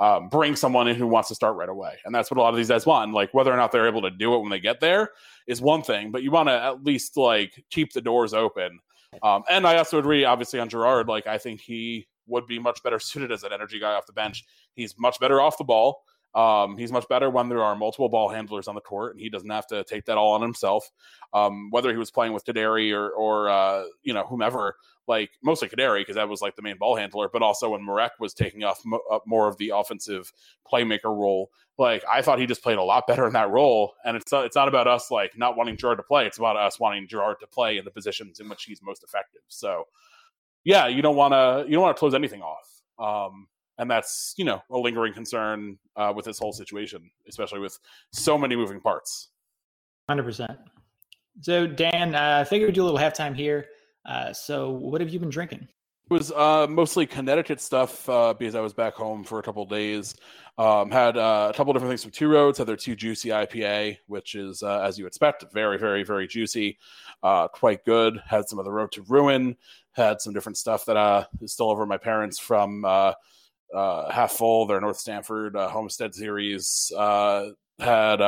[0.00, 2.50] um, bring someone in who wants to start right away, and that's what a lot
[2.50, 3.12] of these guys want.
[3.12, 5.10] Like whether or not they're able to do it when they get there
[5.46, 8.78] is one thing, but you want to at least like keep the doors open.
[9.22, 11.08] Um, and I also agree, obviously, on Girard.
[11.08, 14.12] Like I think he would be much better suited as an energy guy off the
[14.12, 14.44] bench.
[14.74, 16.02] He's much better off the ball.
[16.36, 19.30] Um, he's much better when there are multiple ball handlers on the court, and he
[19.30, 20.90] doesn't have to take that all on himself.
[21.32, 24.76] Um, whether he was playing with Kadary or, or uh, you know, whomever,
[25.08, 28.12] like mostly Kadary because that was like the main ball handler, but also when Marek
[28.20, 30.30] was taking off up more of the offensive
[30.70, 33.94] playmaker role, like I thought he just played a lot better in that role.
[34.04, 36.58] And it's uh, it's not about us like not wanting Girard to play; it's about
[36.58, 39.42] us wanting Girard to play in the positions in which he's most effective.
[39.48, 39.84] So
[40.64, 42.82] yeah, you don't want to you don't want to close anything off.
[42.98, 43.46] Um,
[43.78, 47.78] and that's you know a lingering concern uh, with this whole situation, especially with
[48.12, 49.28] so many moving parts.
[50.08, 50.58] Hundred percent.
[51.40, 53.66] So Dan, uh, I figured we'd do a little halftime here.
[54.06, 55.68] Uh, so what have you been drinking?
[56.08, 59.66] It was uh, mostly Connecticut stuff uh, because I was back home for a couple
[59.66, 60.14] days.
[60.56, 62.58] Um, had uh, a couple different things from Two Roads.
[62.58, 66.78] Had their Two Juicy IPA, which is uh, as you expect, very, very, very juicy,
[67.24, 68.22] uh, quite good.
[68.24, 69.56] Had some of the Road to Ruin.
[69.92, 72.84] Had some different stuff that uh, is still over my parents from
[73.74, 76.92] Half Full, their North Stamford Homestead series.
[76.96, 78.20] uh, had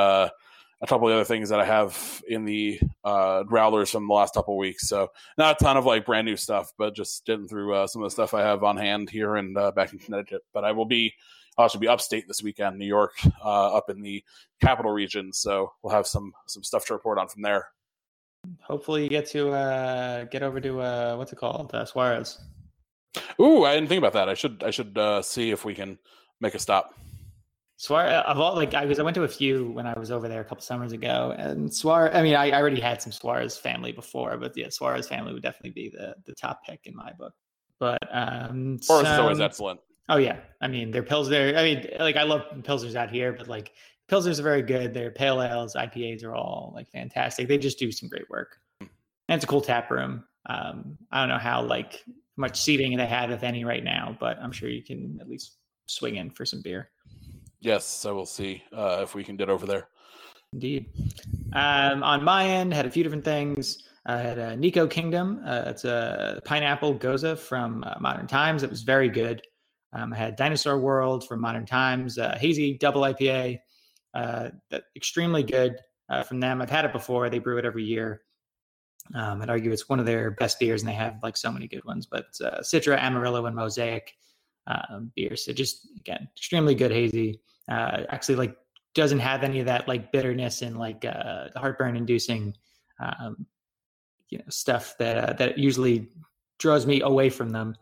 [0.81, 4.35] a couple of other things that I have in the uh, growlers from the last
[4.35, 4.88] couple of weeks.
[4.88, 8.03] So not a ton of like brand new stuff, but just getting through uh, some
[8.03, 10.42] of the stuff I have on hand here and uh, back in Connecticut.
[10.53, 11.14] But I will be
[11.57, 14.22] I'll actually be upstate this weekend, New York, uh, up in the
[14.61, 15.33] capital region.
[15.33, 17.66] So we'll have some some stuff to report on from there.
[18.61, 22.38] Hopefully, you get to uh, get over to uh, what's it called, Suarez.
[23.41, 24.29] Ooh, I didn't think about that.
[24.29, 25.99] I should I should uh, see if we can
[26.41, 26.95] make a stop.
[27.79, 30.11] Suarez, uh, of all like I was, I went to a few when I was
[30.11, 32.11] over there a couple summers ago, and Suarez.
[32.13, 35.43] I mean, I, I already had some Suarez family before, but yeah, Suarez family would
[35.43, 37.35] definitely be the the top pick in my book.
[37.79, 39.81] But um, Suarez is always excellent.
[40.09, 41.29] Oh yeah, I mean their pills.
[41.29, 43.73] There, I mean, like I love pilsners out here, but like
[44.11, 44.93] pilsners are very good.
[44.93, 47.47] Their pale ales, IPAs are all like fantastic.
[47.47, 48.89] They just do some great work, and
[49.29, 50.25] it's a cool tap room.
[50.47, 52.05] Um, I don't know how like
[52.38, 55.57] much seating they have, if any, right now, but I'm sure you can at least
[55.87, 56.90] swing in for some beer.
[57.61, 59.88] Yes, so we'll see uh, if we can get over there.
[60.53, 60.87] Indeed.
[61.53, 63.83] Um, on my end, had a few different things.
[64.07, 65.42] I had a Nico Kingdom.
[65.44, 68.62] Uh, it's a pineapple gose from uh, Modern Times.
[68.62, 69.42] It was very good.
[69.92, 73.59] Um, I had Dinosaur World from Modern Times, uh, hazy double IPA.
[74.14, 75.77] Uh, that extremely good
[76.09, 76.62] uh, from them.
[76.62, 77.29] I've had it before.
[77.29, 78.22] They brew it every year.
[79.14, 81.66] Um, I'd argue it's one of their best beers, and they have like so many
[81.66, 82.07] good ones.
[82.07, 84.14] But Citra, Amarillo, and Mosaic
[84.68, 85.37] um, beer.
[85.37, 87.40] So just again, extremely good hazy.
[87.68, 88.57] Uh, actually, like
[88.94, 92.55] doesn't have any of that like bitterness and like uh, heartburn inducing,
[93.01, 93.47] um,
[94.29, 96.09] you know, stuff that uh, that usually
[96.59, 97.75] draws me away from them.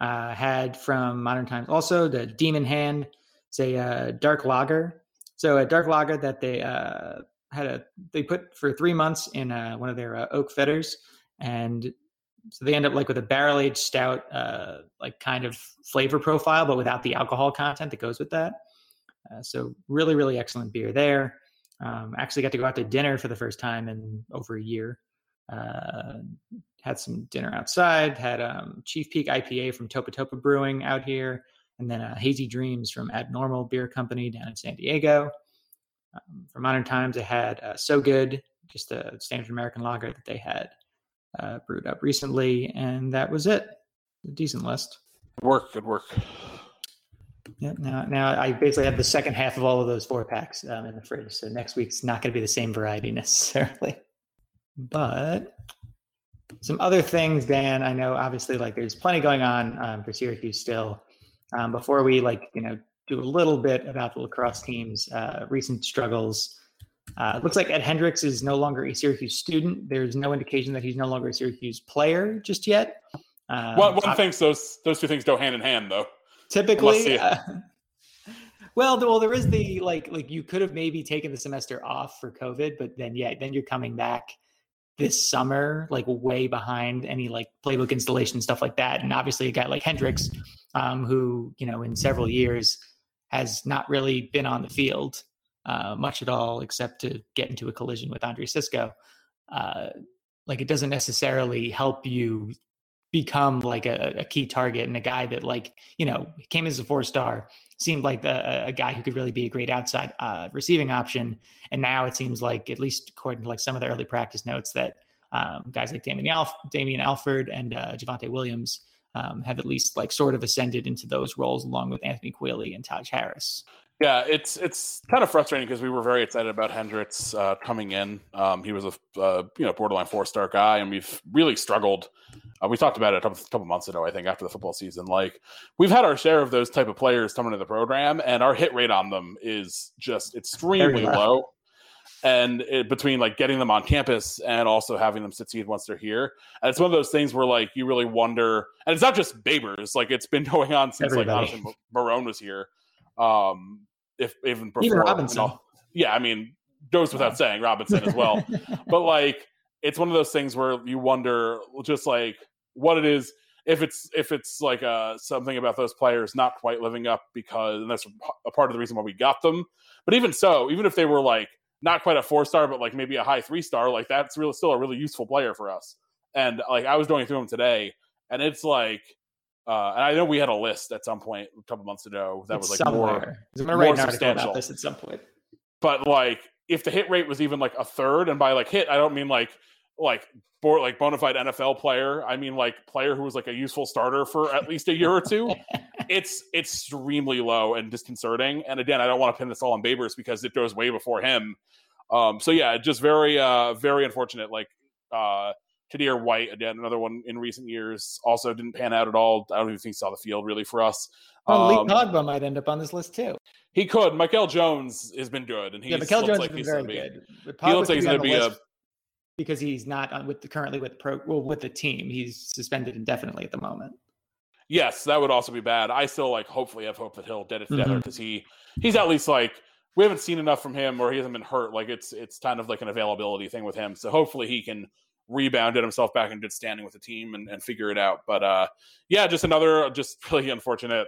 [0.00, 3.08] Uh, had from Modern Times also the Demon Hand.
[3.48, 5.02] It's a uh, dark lager.
[5.36, 9.50] So a dark lager that they uh, had a they put for three months in
[9.50, 10.94] uh, one of their uh, oak foeders,
[11.40, 11.92] and
[12.50, 16.18] so they end up like with a barrel aged stout, uh, like kind of flavor
[16.18, 18.54] profile, but without the alcohol content that goes with that.
[19.30, 21.38] Uh, so really, really excellent beer there.
[21.80, 24.62] Um, actually got to go out to dinner for the first time in over a
[24.62, 24.98] year.
[25.50, 26.14] Uh,
[26.82, 28.18] had some dinner outside.
[28.18, 31.44] Had um, Chief Peak IPA from Topa Topa Brewing out here,
[31.78, 35.30] and then uh, Hazy Dreams from Abnormal Beer Company down in San Diego.
[36.18, 40.24] Um, for Modern Times, they had uh, So Good, just a standard American lager that
[40.26, 40.70] they had
[41.38, 43.66] uh, brewed up recently, and that was it.
[44.26, 44.98] A decent list.
[45.40, 45.72] Good work.
[45.72, 46.04] Good work.
[47.58, 47.72] Yeah.
[47.78, 50.86] Now, now I basically have the second half of all of those four packs um,
[50.86, 51.32] in the fridge.
[51.32, 53.96] So next week's not going to be the same variety necessarily.
[54.76, 55.56] But
[56.60, 57.82] some other things, Dan.
[57.82, 61.02] I know obviously like there's plenty going on um, for Syracuse still.
[61.56, 62.78] Um, before we like you know
[63.08, 66.58] do a little bit about the lacrosse team's uh, recent struggles.
[67.16, 69.88] Uh, it looks like Ed Hendricks is no longer a Syracuse student.
[69.88, 73.02] There's no indication that he's no longer a Syracuse player just yet.
[73.48, 76.06] Um, one one thinks those those two things go hand in hand, though.
[76.50, 77.36] Typically, uh,
[78.74, 82.20] well, well, there is the like like you could have maybe taken the semester off
[82.20, 84.28] for COVID, but then yeah, then you're coming back
[84.98, 89.00] this summer, like way behind any like playbook installation stuff like that.
[89.00, 90.28] And obviously, a guy like Hendricks,
[90.74, 92.78] um, who you know in several years
[93.28, 95.22] has not really been on the field
[95.66, 98.92] uh, much at all, except to get into a collision with Andre Cisco.
[99.50, 99.88] Uh,
[100.46, 102.52] like it doesn't necessarily help you
[103.12, 106.78] become like a, a, key target and a guy that like you know came as
[106.78, 110.48] a four star seemed like a guy who could really be a great outside uh,
[110.52, 111.38] receiving option
[111.70, 114.44] and now it seems like at least according to like some of the early practice
[114.44, 114.96] notes that
[115.32, 118.80] um, guys like Damian, Alf- Damien Alford and uh, Javonte Williams
[119.14, 122.74] um, have at least like sort of ascended into those roles along with Anthony Queeley
[122.74, 123.64] and Taj Harris.
[124.00, 127.90] Yeah, it's it's kind of frustrating because we were very excited about Hendricks uh, coming
[127.90, 128.20] in.
[128.32, 132.08] Um, he was a uh, you know borderline four star guy, and we've really struggled.
[132.62, 134.72] Uh, we talked about it a couple, couple, months ago, I think, after the football
[134.72, 135.06] season.
[135.06, 135.40] Like
[135.78, 138.54] we've had our share of those type of players coming to the program, and our
[138.54, 141.50] hit rate on them is just extremely low.
[142.24, 145.96] And it, between like getting them on campus and also having them succeed once they're
[145.96, 148.66] here, and it's one of those things where like you really wonder.
[148.86, 151.62] And it's not just Babers; like it's been going on since Everybody.
[151.64, 152.66] like Marrone was here.
[153.18, 153.80] Um,
[154.18, 154.84] if even before.
[154.84, 155.42] Even Robinson.
[155.42, 155.60] You know,
[155.92, 156.54] yeah, I mean,
[156.90, 158.44] goes without saying Robinson as well.
[158.88, 159.46] but like,
[159.82, 162.36] it's one of those things where you wonder just like
[162.74, 163.32] what it is
[163.66, 167.82] if it's if it's like uh something about those players not quite living up because
[167.82, 168.06] and that's
[168.46, 169.64] a part of the reason why we got them.
[170.04, 171.48] But even so, even if they were like
[171.82, 174.52] not quite a four star, but like maybe a high three star, like that's really
[174.52, 175.96] still a really useful player for us.
[176.34, 177.94] And like I was going through them today,
[178.30, 179.02] and it's like
[179.68, 182.46] uh, and I know we had a list at some point a couple months ago
[182.48, 183.46] that it's was like somewhere.
[183.58, 184.44] more, more substantial.
[184.44, 185.20] About this at some point.
[185.82, 188.88] But like, if the hit rate was even like a third, and by like hit,
[188.88, 189.50] I don't mean like
[189.98, 190.26] like
[190.62, 192.24] for like bona fide NFL player.
[192.24, 195.10] I mean like player who was like a useful starter for at least a year
[195.10, 195.54] or two.
[196.08, 198.62] it's extremely low and disconcerting.
[198.66, 200.90] And again, I don't want to pin this all on Babers because it goes way
[200.90, 201.56] before him.
[202.10, 204.50] Um, so yeah, just very uh very unfortunate.
[204.50, 204.68] Like
[205.12, 205.52] uh
[205.90, 209.46] Kadir White, again, another one in recent years, also didn't pan out at all.
[209.50, 211.08] I don't even think he saw the field really for us.
[211.46, 213.36] Well, um, Lee Pogba might end up on this list too.
[213.72, 214.14] He could.
[214.14, 217.22] Michael Jones has been good, and he yeah, Michael Jones like has been very good.
[217.44, 218.54] He looks like he's going to be a
[219.38, 222.10] because he's not with the, currently with pro well with the team.
[222.10, 223.94] He's suspended indefinitely at the moment.
[224.68, 225.90] Yes, that would also be bad.
[225.90, 228.22] I still like hopefully have hope that he'll get it together because mm-hmm.
[228.22, 228.46] he
[228.80, 229.52] he's at least like
[229.96, 231.72] we haven't seen enough from him or he hasn't been hurt.
[231.72, 233.96] Like it's it's kind of like an availability thing with him.
[233.96, 234.86] So hopefully he can
[235.28, 238.20] rebounded himself back in good standing with the team and, and figure it out.
[238.26, 238.66] But uh,
[239.08, 241.06] yeah, just another just really unfortunate.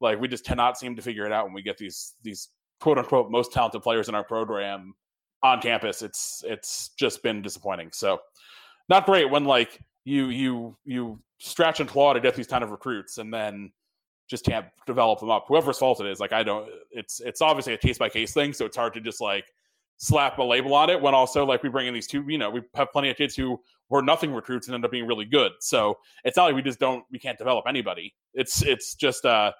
[0.00, 2.48] Like we just cannot seem to figure it out when we get these these
[2.80, 4.94] quote unquote most talented players in our program
[5.42, 6.02] on campus.
[6.02, 7.90] It's it's just been disappointing.
[7.92, 8.18] So
[8.88, 12.70] not great when like you you you stretch and claw to get these kind of
[12.70, 13.70] recruits and then
[14.28, 15.44] just can't develop them up.
[15.48, 16.68] Whoever's fault it is, like I don't.
[16.90, 19.52] It's it's obviously a case by case thing, so it's hard to just like
[19.98, 22.50] slap a label on it when also like we bring in these two you know
[22.50, 25.52] we have plenty of kids who were nothing recruits and end up being really good
[25.58, 29.50] so it's not like we just don't we can't develop anybody it's it's just uh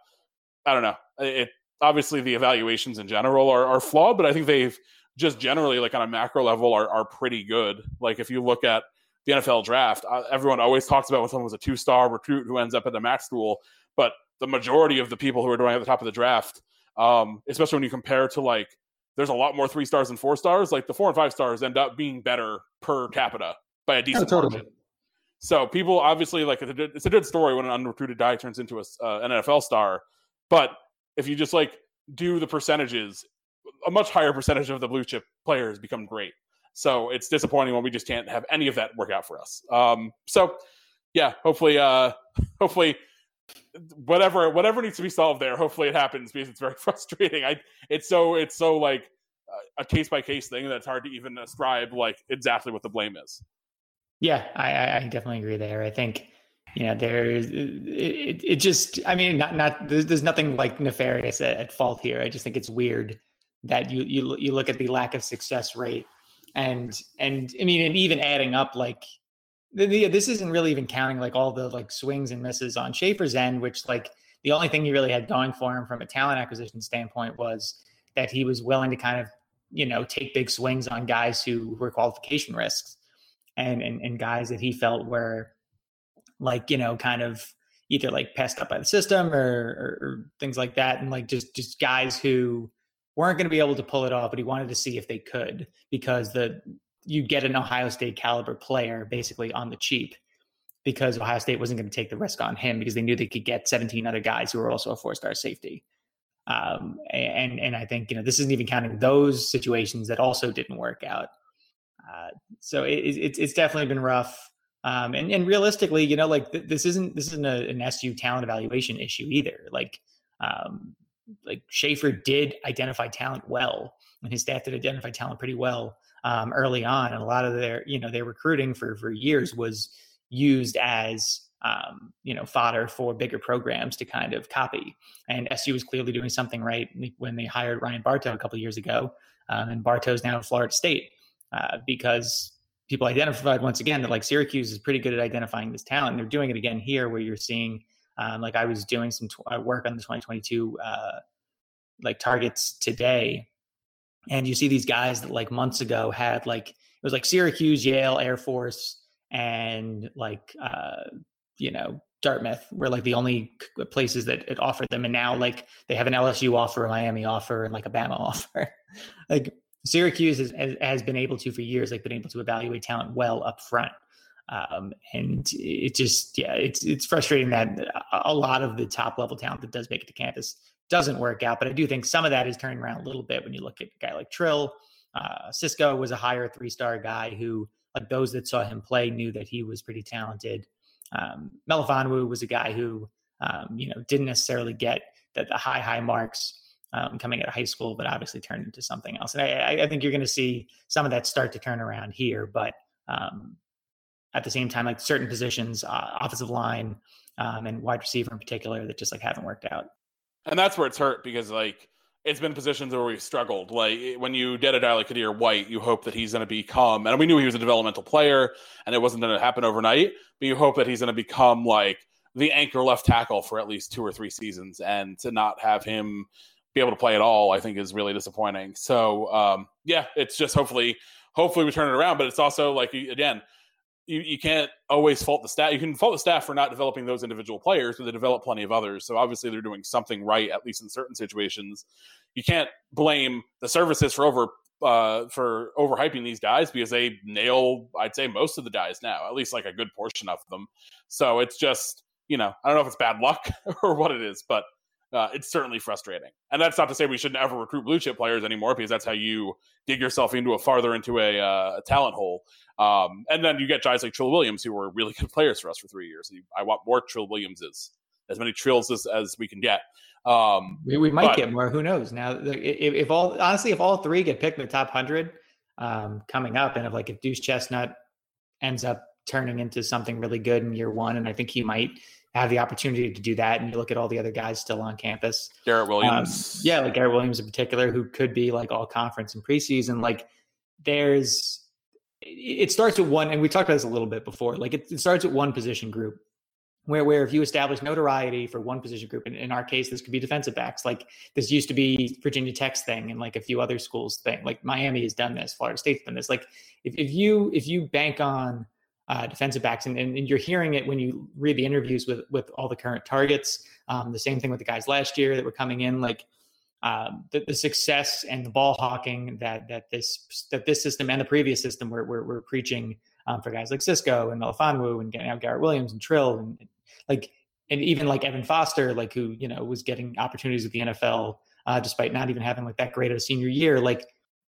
[0.66, 1.48] i don't know it
[1.80, 4.78] obviously the evaluations in general are, are flawed but i think they've
[5.16, 8.62] just generally like on a macro level are, are pretty good like if you look
[8.62, 8.82] at
[9.26, 12.46] the nfl draft uh, everyone always talks about when someone was a two star recruit
[12.46, 13.58] who ends up at the max school
[13.96, 16.62] but the majority of the people who are doing at the top of the draft
[16.96, 18.68] um, especially when you compare to like
[19.16, 20.72] there's a lot more three stars and four stars.
[20.72, 23.54] Like the four and five stars end up being better per capita
[23.86, 24.58] by a decent oh, totally.
[24.58, 24.72] margin.
[25.38, 28.84] So people obviously like it's a good story when an unrecruited guy turns into a,
[29.02, 30.02] uh, an NFL star,
[30.48, 30.70] but
[31.16, 31.72] if you just like
[32.14, 33.24] do the percentages,
[33.86, 36.32] a much higher percentage of the blue chip players become great.
[36.76, 39.62] So it's disappointing when we just can't have any of that work out for us.
[39.72, 40.58] Um, so
[41.14, 42.12] yeah, hopefully, uh,
[42.60, 42.96] hopefully,
[44.04, 47.44] whatever whatever needs to be solved there, hopefully it happens because it's very frustrating.
[47.44, 47.58] I
[47.88, 49.10] it's so it's so like
[49.78, 53.16] a case by case thing that's hard to even ascribe like exactly what the blame
[53.16, 53.42] is.
[54.20, 55.82] Yeah, I, I definitely agree there.
[55.82, 56.26] I think
[56.74, 61.40] you know there's it, it just i mean not not there's, there's nothing like nefarious
[61.40, 63.18] at, at, fault here i just think it's weird
[63.64, 66.06] that you you you look at the lack of success rate
[66.56, 69.04] and and i mean and even adding up like
[69.72, 72.92] the, the, this isn't really even counting like all the like swings and misses on
[72.92, 74.10] Shafer's end which like
[74.42, 77.82] the only thing he really had going for him from a talent acquisition standpoint was
[78.14, 79.28] that he was willing to kind of
[79.70, 82.96] you know take big swings on guys who were qualification risks
[83.56, 85.52] and and, and guys that he felt were
[86.40, 87.52] like you know kind of
[87.88, 91.00] either like passed up by the system or, or, or things like that.
[91.00, 92.70] And like just just guys who
[93.16, 95.08] weren't going to be able to pull it off but he wanted to see if
[95.08, 96.60] they could because the
[97.04, 100.14] you get an ohio state caliber player basically on the cheap
[100.84, 103.26] because ohio state wasn't going to take the risk on him because they knew they
[103.26, 105.84] could get 17 other guys who were also a four star safety.
[106.48, 110.52] Um, and and i think you know this isn't even counting those situations that also
[110.52, 111.30] didn't work out.
[112.08, 112.28] Uh,
[112.60, 114.50] so it, it, it's definitely been rough.
[114.84, 118.14] Um, and, and realistically, you know, like th- this isn't this isn't a, an SU
[118.14, 119.66] talent evaluation issue either.
[119.72, 119.98] Like,
[120.40, 120.94] um,
[121.44, 126.52] like Shafer did identify talent well, and his staff did identify talent pretty well um,
[126.52, 127.12] early on.
[127.12, 129.90] And a lot of their, you know, their recruiting for for years was
[130.28, 134.96] used as um, you know fodder for bigger programs to kind of copy.
[135.28, 138.76] And SU was clearly doing something right when they hired Ryan Bartow a couple years
[138.76, 139.12] ago,
[139.48, 141.10] um, and Bartow's now at Florida State
[141.52, 142.52] uh, because
[142.88, 146.10] people identified once again that like Syracuse is pretty good at identifying this talent.
[146.10, 147.82] And They're doing it again here, where you're seeing,
[148.18, 151.18] um, like I was doing some uh, work on the 2022 uh,
[152.02, 153.48] like targets today,
[154.30, 157.84] and you see these guys that like months ago had like it was like Syracuse,
[157.84, 161.04] Yale, Air Force, and like uh,
[161.58, 163.52] you know Dartmouth were like the only
[163.90, 167.24] places that it offered them, and now like they have an LSU offer, a Miami
[167.24, 168.68] offer, and like a Bama offer.
[169.28, 169.52] like
[169.84, 173.44] Syracuse has, has been able to for years, like been able to evaluate talent well
[173.44, 173.92] up front.
[174.48, 177.78] Um, and it just, yeah, it's it's frustrating that
[178.12, 180.56] a lot of the top level talent that does make it to campus
[180.88, 181.58] doesn't work out.
[181.58, 183.60] But I do think some of that is turning around a little bit when you
[183.60, 184.72] look at a guy like Trill.
[185.14, 189.10] Uh, Cisco was a higher three star guy who, like those that saw him play,
[189.10, 190.66] knew that he was pretty talented.
[191.12, 193.08] Um, Melifonwu was a guy who,
[193.40, 195.02] um, you know, didn't necessarily get
[195.34, 196.60] that the high high marks
[196.92, 199.34] um, coming out of high school, but obviously turned into something else.
[199.34, 202.12] And I, I think you're going to see some of that start to turn around
[202.12, 202.46] here.
[202.46, 202.74] But
[203.08, 203.56] um,
[204.36, 206.96] at the same time, like certain positions, uh, offensive line
[207.38, 209.86] um, and wide receiver in particular, that just like haven't worked out.
[210.44, 211.88] And that's where it's hurt because like
[212.24, 213.70] it's been positions where we've struggled.
[213.70, 216.46] Like when you get a guy like Qadir White, you hope that he's going to
[216.46, 218.52] become, and we knew he was a developmental player,
[218.84, 220.12] and it wasn't going to happen overnight.
[220.38, 221.98] But you hope that he's going to become like
[222.34, 225.82] the anchor left tackle for at least two or three seasons, and to not have
[225.82, 226.26] him
[226.74, 228.74] be able to play at all, I think is really disappointing.
[228.76, 230.96] So um, yeah, it's just hopefully
[231.32, 232.18] hopefully we turn it around.
[232.18, 233.40] But it's also like again,
[234.06, 235.72] you, you can't always fault the staff.
[235.72, 238.62] You can fault the staff for not developing those individual players, but they develop plenty
[238.62, 239.04] of others.
[239.04, 241.84] So obviously they're doing something right, at least in certain situations.
[242.34, 244.48] You can't blame the services for over
[244.82, 249.26] uh, for overhyping these guys because they nail, I'd say, most of the guys now,
[249.26, 250.66] at least like a good portion of them.
[251.08, 253.48] So it's just, you know, I don't know if it's bad luck
[253.82, 254.64] or what it is, but
[255.12, 256.30] uh, it's certainly frustrating.
[256.50, 259.04] And that's not to say we shouldn't ever recruit blue chip players anymore, because that's
[259.04, 259.54] how you
[259.86, 262.42] dig yourself into a farther into a, uh, a talent hole.
[262.78, 265.70] Um, and then you get guys like Trill Williams, who were really good players for
[265.70, 266.30] us for three years.
[266.56, 267.92] I want more Trill Williamses,
[268.28, 269.80] as many Trills as, as we can get.
[270.24, 271.70] Um, we, we might but, get more.
[271.70, 272.12] Who knows?
[272.12, 275.30] Now, if, if, all honestly, if all three get picked in the top hundred
[275.78, 277.94] um, coming up, and if like if Deuce Chestnut
[278.60, 281.90] ends up turning into something really good in year one, and I think he might
[282.36, 283.60] have the opportunity to do that.
[283.60, 285.50] And you look at all the other guys still on campus.
[285.64, 286.56] Garrett Williams.
[286.56, 290.02] Um, yeah, like Garrett Williams in particular, who could be like all conference in preseason.
[290.02, 290.28] Like
[290.84, 291.64] there's,
[292.20, 294.56] it starts with one, and we talked about this a little bit before.
[294.56, 296.20] Like it, it starts with one position group
[296.86, 300.00] where where if you establish notoriety for one position group, and in our case, this
[300.00, 300.84] could be defensive backs.
[300.84, 304.44] Like this used to be Virginia Tech's thing, and like a few other schools' thing.
[304.44, 306.28] Like Miami has done this, Florida State's done this.
[306.28, 306.46] Like
[306.84, 308.66] if, if you if you bank on
[309.08, 312.50] uh, defensive backs, and, and, you're hearing it when you read the interviews with with
[312.56, 313.64] all the current targets.
[313.88, 316.24] Um, the same thing with the guys last year that were coming in, like
[316.82, 321.20] um, the, the, success and the ball hawking that that this that this system and
[321.20, 322.96] the previous system were were, were preaching
[323.26, 326.58] um, for guys like Cisco and Melifonwu and getting out Garrett Williams and Trill and
[327.08, 327.30] like
[327.70, 331.38] and even like Evan Foster, like who you know was getting opportunities with the NFL
[331.66, 333.80] uh, despite not even having like that great of a senior year.
[333.80, 334.06] Like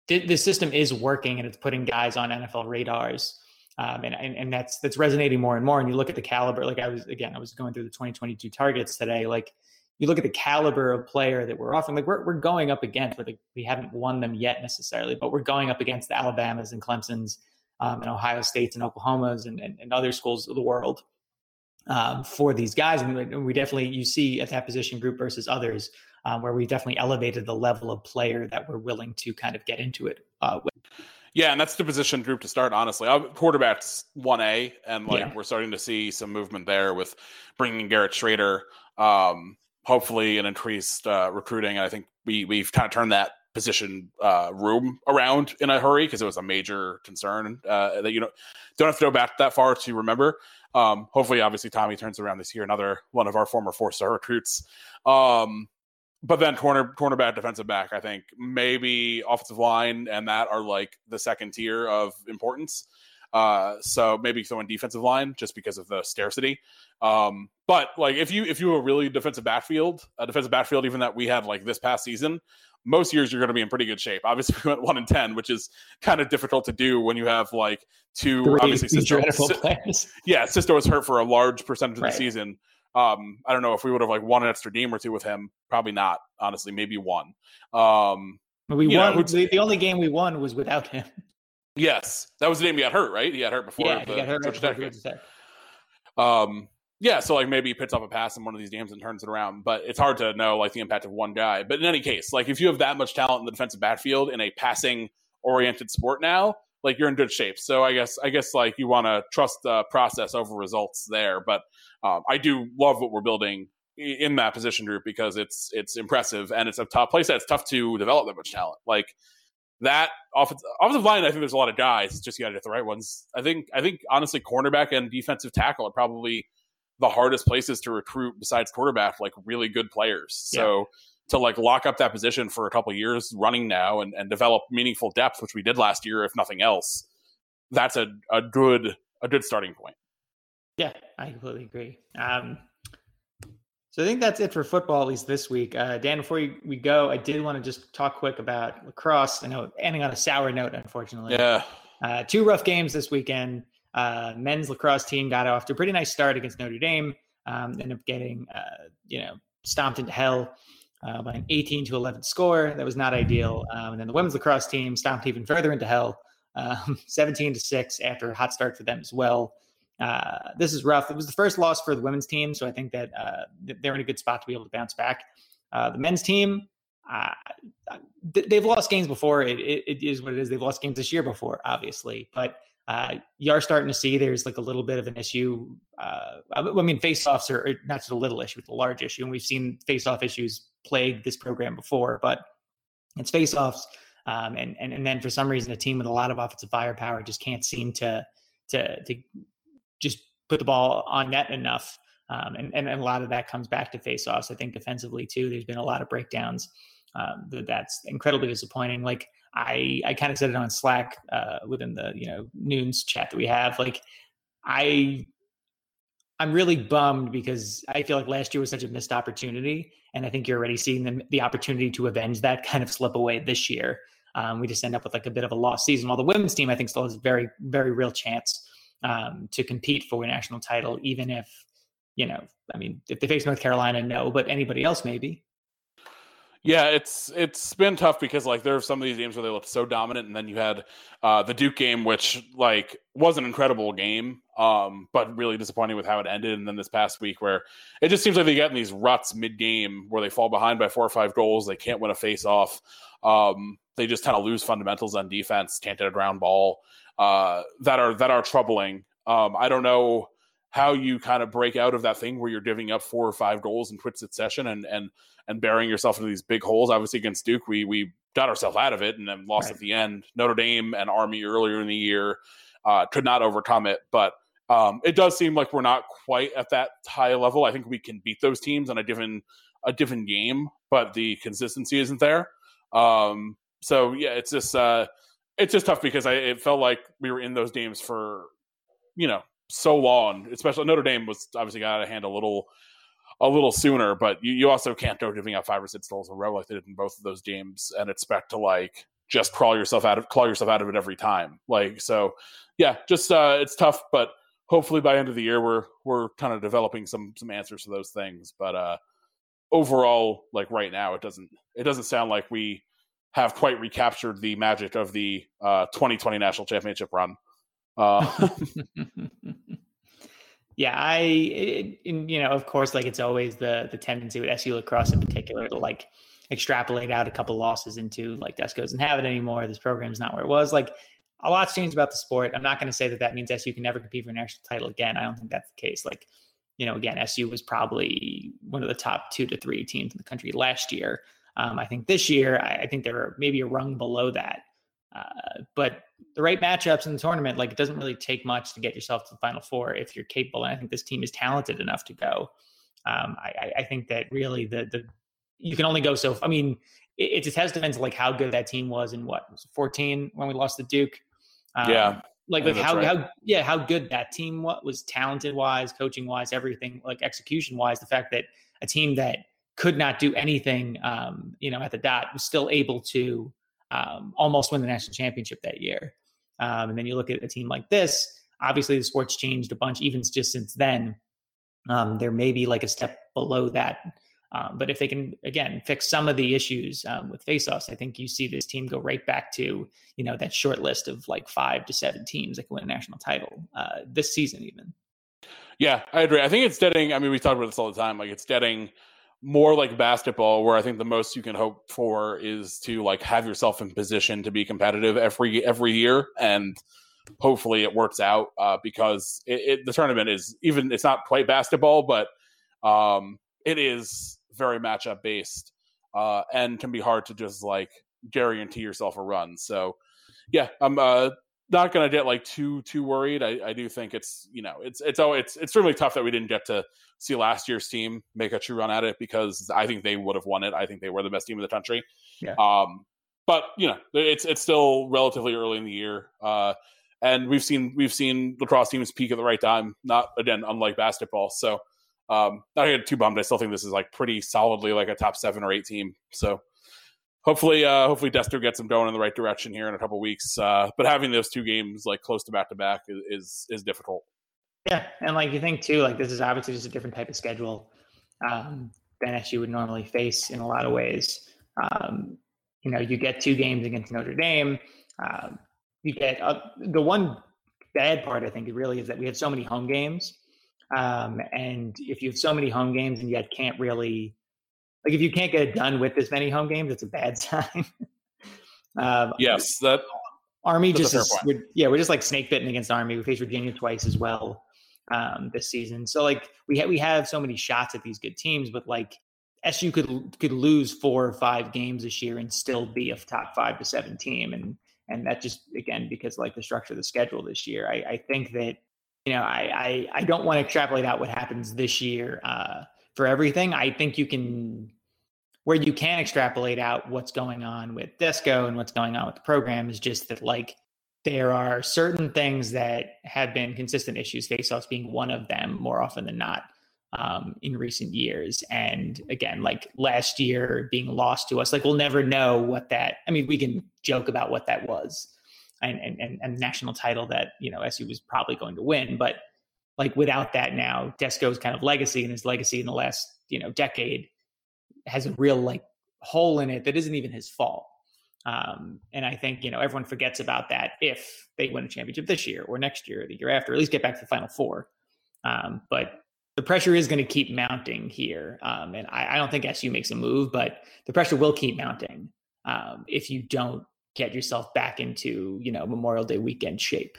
[0.09, 3.39] th- the system is working and it's putting guys on NFL radars.
[3.77, 5.81] Um, and, and, and that's that's resonating more and more.
[5.81, 6.65] And you look at the caliber.
[6.65, 9.27] Like I was again, I was going through the 2022 targets today.
[9.27, 9.53] Like
[9.99, 11.97] you look at the caliber of player that we're offering.
[11.97, 15.17] Like we're we're going up against, but we haven't won them yet necessarily.
[15.17, 17.39] But we're going up against the Alabamas and Clemson's
[17.81, 21.03] um, and Ohio States and Oklahomas and, and, and other schools of the world
[21.89, 23.03] um, for these guys.
[23.03, 25.91] And we definitely you see at that position group versus others
[26.25, 29.65] um, where we definitely elevated the level of player that we're willing to kind of
[29.67, 30.75] get into it uh, with.
[31.35, 32.73] Yeah, and that's the position group to start.
[32.73, 35.35] Honestly, uh, quarterbacks one A, and like yeah.
[35.35, 37.17] we're starting to see some movement there with
[37.59, 38.61] bringing Garrett Shrader.
[38.99, 41.77] Um, hopefully, an increased uh, recruiting.
[41.77, 45.81] And I think we we've kind of turned that position uh, room around in a
[45.81, 48.31] hurry because it was a major concern uh, that you know
[48.77, 50.39] don't have to go back that far to remember.
[50.75, 52.63] Um, hopefully, obviously, Tommy turns around this year.
[52.63, 54.65] Another one of our former four star recruits.
[55.05, 55.69] Um,
[56.25, 60.97] but then corner cornerback defensive back i think maybe offensive line and that are like
[61.09, 62.87] the second tier of importance.
[63.33, 66.61] Uh, so maybe throwing defensive line just because of the scarcity.
[67.03, 70.85] Um, but like if you if you have a really defensive backfield a defensive backfield
[70.85, 72.41] even that we had like this past season
[72.85, 74.21] most years you're going to be in pretty good shape.
[74.25, 75.69] Obviously we went 1 in 10 which is
[76.01, 79.21] kind of difficult to do when you have like two Three obviously Cisco,
[80.27, 82.13] yeah Cisco was hurt for a large percentage of right.
[82.13, 82.57] the season
[82.95, 85.13] um, I don't know if we would have like won an extra game or two
[85.13, 85.51] with him.
[85.69, 86.73] Probably not, honestly.
[86.73, 87.35] Maybe one.
[87.73, 88.39] Um,
[88.69, 89.17] we won.
[89.17, 91.05] Know, the, the, only game we won was without him.
[91.77, 93.35] Yes, that was the game he got hurt, right?
[93.35, 93.87] He got hurt before.
[93.87, 95.19] Yeah, the, he got hurt before
[96.17, 96.69] Um,
[97.01, 99.03] yeah, so like maybe he picks up a pass in one of these games and
[99.03, 101.65] turns it around, but it's hard to know like the impact of one guy.
[101.65, 104.31] But in any case, like if you have that much talent in the defensive backfield
[104.31, 105.11] in a passing
[105.43, 107.59] oriented sport now, like you're in good shape.
[107.59, 111.41] So I guess I guess like you want to trust the process over results there.
[111.41, 111.63] But
[112.05, 116.53] um, I do love what we're building in that position group because it's it's impressive
[116.53, 118.79] and it's a tough place that's tough to develop that much talent.
[118.87, 119.07] Like
[119.81, 122.11] that offensive, offensive line, I think there's a lot of guys.
[122.11, 123.27] It's just you got to get the right ones.
[123.35, 126.47] I think I think honestly, cornerback and defensive tackle are probably
[127.01, 130.51] the hardest places to recruit besides quarterback, like really good players.
[130.81, 130.85] Yeah.
[131.31, 134.63] To like lock up that position for a couple years running now and, and develop
[134.71, 137.05] meaningful depth, which we did last year, if nothing else,
[137.71, 139.97] that's a, a good a good starting point.
[140.77, 141.99] Yeah, I completely agree.
[142.19, 142.59] Um,
[143.91, 145.75] so I think that's it for football, at least this week.
[145.77, 149.45] Uh, Dan, before we go, I did want to just talk quick about lacrosse.
[149.45, 151.35] I know ending on a sour note, unfortunately.
[151.35, 151.63] Yeah.
[152.03, 153.63] Uh, two rough games this weekend.
[153.95, 157.15] Uh, men's lacrosse team got off to a pretty nice start against Notre Dame.
[157.47, 160.55] Um, ended up getting, uh, you know, stomped into hell
[161.07, 162.73] uh, by an 18 to 11 score.
[162.77, 163.65] That was not ideal.
[163.73, 166.19] Um, and then the women's lacrosse team stomped even further into hell,
[166.57, 169.55] um, 17 to six after a hot start for them as well.
[170.01, 171.11] Uh, this is rough.
[171.11, 173.45] It was the first loss for the women's team, so I think that uh,
[173.81, 175.25] they're in a good spot to be able to bounce back.
[175.73, 176.69] Uh, the men's team,
[177.11, 177.31] uh,
[178.33, 179.43] they've lost games before.
[179.43, 180.49] It, it, it is what it is.
[180.49, 184.45] They've lost games this year before, obviously, but uh, you are starting to see there's
[184.45, 185.75] like a little bit of an issue.
[185.99, 189.31] Uh, I mean, face-offs are not just a little issue; it's a large issue, and
[189.31, 192.19] we've seen face-off issues plague this program before.
[192.21, 192.41] But
[193.17, 193.87] it's face-offs,
[194.27, 196.69] um, and and and then for some reason, a team with a lot of offensive
[196.69, 198.27] firepower just can't seem to
[198.69, 199.15] to to
[200.01, 200.19] just
[200.49, 201.99] put the ball on net enough.
[202.31, 204.51] Um, and, and, a lot of that comes back to faceoffs.
[204.51, 206.71] I think defensively too, there's been a lot of breakdowns.
[207.15, 209.03] Um, that's incredibly disappointing.
[209.03, 213.05] Like I, I kind of said it on Slack uh, within the you know Nunes
[213.05, 213.79] chat that we have.
[213.79, 214.01] Like
[214.65, 215.27] I,
[216.41, 220.27] I'm really bummed because I feel like last year was such a missed opportunity, and
[220.27, 223.39] I think you're already seeing the, the opportunity to avenge that kind of slip away
[223.39, 224.01] this year.
[224.35, 226.09] Um, we just end up with like a bit of a lost season.
[226.09, 228.69] While the women's team, I think, still has a very, very real chance
[229.05, 231.49] um, to compete for a national title, even if,
[232.17, 232.43] you know,
[232.75, 235.44] I mean, if they face North Carolina, no, but anybody else maybe.
[236.67, 239.51] Yeah, it's it's been tough because like there are some of these games where they
[239.51, 240.85] looked so dominant, and then you had
[241.23, 246.07] uh, the Duke game, which like was an incredible game, um, but really disappointing with
[246.07, 246.59] how it ended.
[246.59, 247.65] And then this past week, where
[248.01, 250.79] it just seems like they get in these ruts mid game where they fall behind
[250.79, 252.81] by four or five goals, they can't win a face off,
[253.23, 256.81] um, they just kind of lose fundamentals on defense, can't hit a ground ball,
[257.19, 259.05] uh, that are that are troubling.
[259.27, 260.31] Um, I don't know
[260.75, 263.33] how you kind of break out of that thing where you're giving up four or
[263.33, 265.09] five goals in quick succession and and
[265.47, 266.91] and burying yourself into these big holes.
[266.91, 269.75] Obviously, against Duke, we we got ourselves out of it and then lost right.
[269.75, 270.25] at the end.
[270.35, 272.39] Notre Dame and Army earlier in the year
[272.85, 274.33] uh, could not overcome it, but
[274.69, 277.65] um, it does seem like we're not quite at that high level.
[277.65, 279.43] I think we can beat those teams on a given
[279.87, 282.49] a different game, but the consistency isn't there.
[282.93, 285.07] Um, so yeah, it's just uh,
[285.57, 288.47] it's just tough because I it felt like we were in those games for
[289.15, 289.43] you know
[289.75, 290.49] so long.
[290.53, 292.67] Especially Notre Dame was obviously got out of hand a little
[293.41, 296.29] a little sooner, but you, you also can't go giving up five or six goals
[296.29, 299.07] in a row like they did in both of those games and expect to like
[299.29, 301.59] just crawl yourself out of claw yourself out of it every time.
[301.69, 302.35] Like so,
[302.79, 304.31] yeah, just uh, it's tough, but
[304.67, 307.91] hopefully by end of the year we're we're kind of developing some some answers to
[307.91, 308.55] those things.
[308.59, 308.97] But uh,
[309.73, 312.83] overall, like right now, it doesn't it doesn't sound like we
[313.33, 317.35] have quite recaptured the magic of the uh, 2020 national championship run.
[317.97, 318.49] Uh,
[320.77, 324.75] yeah, I it, you know of course like it's always the the tendency with SU
[324.75, 326.07] lacrosse in particular to like
[326.51, 329.67] extrapolate out a couple losses into like Desko doesn't have it anymore.
[329.67, 330.73] This program is not where it was.
[330.73, 330.91] Like
[331.45, 332.53] a lot's changed about the sport.
[332.55, 334.65] I'm not going to say that that means SU can never compete for a national
[334.69, 335.17] title again.
[335.17, 336.05] I don't think that's the case.
[336.05, 336.27] Like,
[336.79, 340.19] you know, again, SU was probably one of the top two to three teams in
[340.19, 341.21] the country last year.
[341.57, 344.61] Um, I think this year, I, I, think they're maybe a rung below that.
[345.15, 346.05] Uh, but
[346.35, 349.25] the right matchups in the tournament, like it doesn't really take much to get yourself
[349.25, 350.65] to the final four if you're capable.
[350.65, 352.51] And I think this team is talented enough to go.
[353.07, 355.05] Um, I, I, think that really the the
[355.59, 356.39] you can only go so.
[356.43, 356.79] I mean,
[357.19, 360.31] it, it's a testament to like how good that team was in what was 14
[360.35, 361.21] when we lost to Duke.
[361.75, 363.05] Um, yeah, like like how right.
[363.05, 367.77] how yeah how good that team was, was talented wise, coaching wise, everything like execution
[367.77, 368.01] wise.
[368.01, 368.45] The fact that
[368.81, 369.39] a team that
[369.77, 373.53] could not do anything, um, you know, at the dot was still able to
[373.91, 376.15] um, almost win the national championship that year.
[376.61, 378.27] Um, and then you look at a team like this.
[378.61, 381.17] Obviously, the sport's changed a bunch, even just since then.
[381.89, 383.99] Um, there may be like a step below that
[384.55, 387.97] um, but if they can again fix some of the issues um, with faceoffs, I
[387.97, 391.27] think you see this team go right back to you know that short list of
[391.27, 394.95] like five to seven teams that can win a national title uh, this season, even.
[395.81, 396.41] Yeah, I agree.
[396.41, 397.13] I think it's getting.
[397.13, 398.17] I mean, we talk about this all the time.
[398.17, 398.91] Like it's getting
[399.43, 403.23] more like basketball, where I think the most you can hope for is to like
[403.23, 406.77] have yourself in position to be competitive every every year, and
[407.41, 410.93] hopefully it works out uh, because it, it, the tournament is even.
[410.93, 412.29] It's not quite basketball, but
[412.89, 415.73] um, it is very matchup based
[416.15, 417.91] uh, and can be hard to just like
[418.31, 419.57] guarantee yourself a run.
[419.57, 419.97] So
[420.53, 421.31] yeah, I'm uh,
[421.75, 423.43] not going to get like too too worried.
[423.43, 426.25] I, I do think it's you know it's it's oh it's it's certainly tough that
[426.25, 426.83] we didn't get to
[427.19, 430.37] see last year's team make a true run at it because I think they would
[430.37, 430.73] have won it.
[430.73, 432.03] I think they were the best team in the country.
[432.41, 432.55] Yeah.
[432.59, 433.05] Um,
[433.47, 436.29] but you know it's it's still relatively early in the year.
[436.41, 436.73] Uh,
[437.21, 439.95] and we've seen we've seen lacrosse teams peak at the right time.
[440.03, 441.51] Not again, unlike basketball.
[441.51, 441.81] So
[442.29, 443.39] um, not get too bummed.
[443.39, 446.15] I still think this is like pretty solidly like a top seven or eight team.
[446.33, 446.63] So
[447.45, 450.21] hopefully, uh, hopefully Desko gets them going in the right direction here in a couple
[450.21, 450.59] weeks.
[450.59, 454.23] Uh, but having those two games like close to back to back is is difficult.
[454.89, 457.37] Yeah, and like you think too, like this is obviously just a different type of
[457.37, 457.91] schedule
[458.49, 458.91] um,
[459.21, 461.49] than SU would normally face in a lot of ways.
[461.83, 462.37] Um,
[462.83, 464.79] you know, you get two games against Notre Dame.
[465.19, 465.59] Um,
[466.03, 467.39] you get uh, the one
[467.95, 470.35] bad part, I think, really is that we have so many home games
[470.95, 474.35] um, and if you have so many home games and yet can't really,
[475.05, 477.39] like, if you can't get it done with this many home games, it's a bad
[477.43, 477.85] sign.
[478.99, 480.03] um, yes, that
[480.65, 483.17] Army just is, we're, yeah, we're just like snake bitten against Army.
[483.17, 484.65] We faced Virginia twice as well
[485.11, 486.07] um, this season.
[486.07, 489.15] So like we ha- we have so many shots at these good teams, but like
[489.65, 493.55] SU could could lose four or five games this year and still be a top
[493.55, 494.77] five to seven team, and
[495.09, 498.17] and that just again because like the structure of the schedule this year, I, I
[498.27, 498.79] think that
[499.25, 502.83] you know, I, I, I don't want to extrapolate out what happens this year uh,
[503.15, 503.73] for everything.
[503.73, 504.93] I think you can,
[505.65, 509.35] where you can extrapolate out what's going on with Desko and what's going on with
[509.35, 510.77] the program is just that like
[511.25, 516.03] there are certain things that have been consistent issues, faceoffs being one of them more
[516.03, 516.65] often than not
[517.19, 518.63] um, in recent years.
[518.71, 523.17] And again, like last year being lost to us, like we'll never know what that.
[523.27, 525.29] I mean, we can joke about what that was
[525.83, 529.17] and, and, and national title that, you know, SU was probably going to win.
[529.17, 529.37] But
[529.97, 533.59] like without that now, Desko's kind of legacy and his legacy in the last, you
[533.59, 534.29] know, decade
[535.07, 535.85] has a real like
[536.21, 537.87] hole in it that isn't even his fault.
[538.47, 542.27] Um, and I think, you know, everyone forgets about that if they win a championship
[542.27, 544.27] this year or next year or the year after, at least get back to the
[544.27, 544.89] final four.
[545.45, 546.25] Um, but
[546.57, 548.59] the pressure is going to keep mounting here.
[548.63, 551.77] Um, and I, I, don't think SU makes a move, but the pressure will keep
[551.77, 552.29] mounting
[552.65, 553.85] um, if you don't
[554.15, 557.19] get yourself back into you know Memorial Day weekend shape.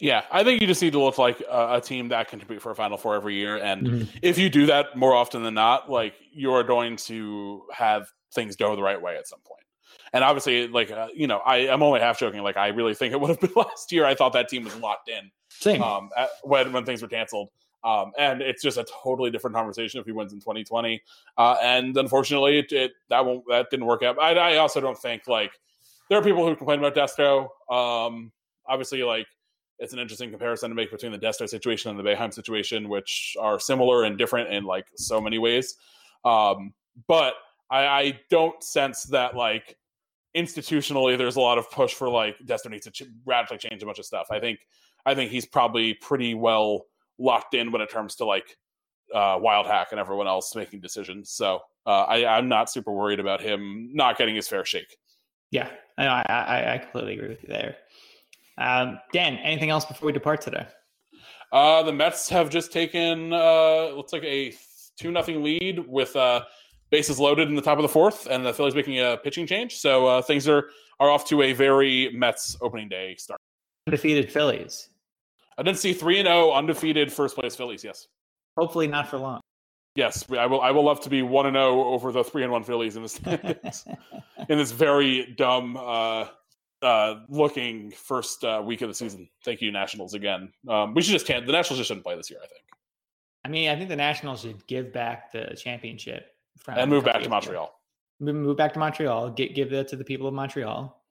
[0.00, 2.60] Yeah, I think you just need to look like a, a team that can compete
[2.60, 4.18] for a Final Four every year, and mm-hmm.
[4.20, 8.74] if you do that more often than not, like you're going to have things go
[8.74, 9.64] the right way at some point.
[10.12, 12.42] And obviously, like uh, you know, I, I'm only half joking.
[12.42, 14.04] Like I really think it would have been last year.
[14.04, 15.30] I thought that team was locked in.
[15.50, 15.80] Same.
[15.80, 17.50] Um, at, when when things were canceled.
[17.84, 21.02] Um, and it's just a totally different conversation if he wins in 2020.
[21.36, 24.20] Uh, and unfortunately, it, it, that won't that didn't work out.
[24.20, 25.52] I, I also don't think like
[26.08, 27.48] there are people who complain about Desko.
[27.72, 28.32] Um,
[28.66, 29.26] obviously, like
[29.82, 33.36] it's an interesting comparison to make between the Desko situation and the Boeheim situation, which
[33.40, 35.74] are similar and different in like so many ways.
[36.24, 36.72] Um,
[37.08, 37.34] but
[37.68, 39.76] I, I don't sense that like
[40.36, 43.98] institutionally, there's a lot of push for like Destiny to ch- radically change a bunch
[43.98, 44.28] of stuff.
[44.30, 44.60] I think
[45.04, 46.86] I think he's probably pretty well
[47.18, 48.56] locked in when it comes to like
[49.12, 51.30] uh, Wildhack and everyone else making decisions.
[51.30, 54.96] So uh, I, I'm not super worried about him not getting his fair shake.
[55.50, 55.68] Yeah,
[55.98, 57.76] I, I, I completely agree with you there.
[58.58, 60.66] Um, Dan, anything else before we depart today?
[61.52, 64.54] Uh, the Mets have just taken uh, looks like a
[64.98, 66.44] two nothing lead with uh,
[66.90, 69.76] bases loaded in the top of the fourth, and the Phillies making a pitching change.
[69.76, 70.68] So uh, things are
[71.00, 73.38] are off to a very Mets opening day start.
[73.86, 74.88] Undefeated Phillies.
[75.58, 77.84] I didn't see three and zero oh undefeated first place Phillies.
[77.84, 78.06] Yes.
[78.56, 79.40] Hopefully not for long.
[79.94, 80.62] Yes, I will.
[80.62, 82.96] I will love to be one and zero oh over the three and one Phillies
[82.96, 83.20] in this
[84.48, 86.28] in this very dumb uh,
[86.82, 89.28] uh, looking first uh, week of the season.
[89.44, 90.52] Thank you, Nationals again.
[90.68, 91.46] Um, we should just can't.
[91.46, 92.40] The Nationals just shouldn't play this year.
[92.42, 92.62] I think.
[93.44, 96.26] I mean, I think the Nationals should give back the championship
[96.68, 97.72] and move back to Montreal.
[98.20, 99.30] Move, move back to Montreal.
[99.30, 101.02] Get, give that to the people of Montreal.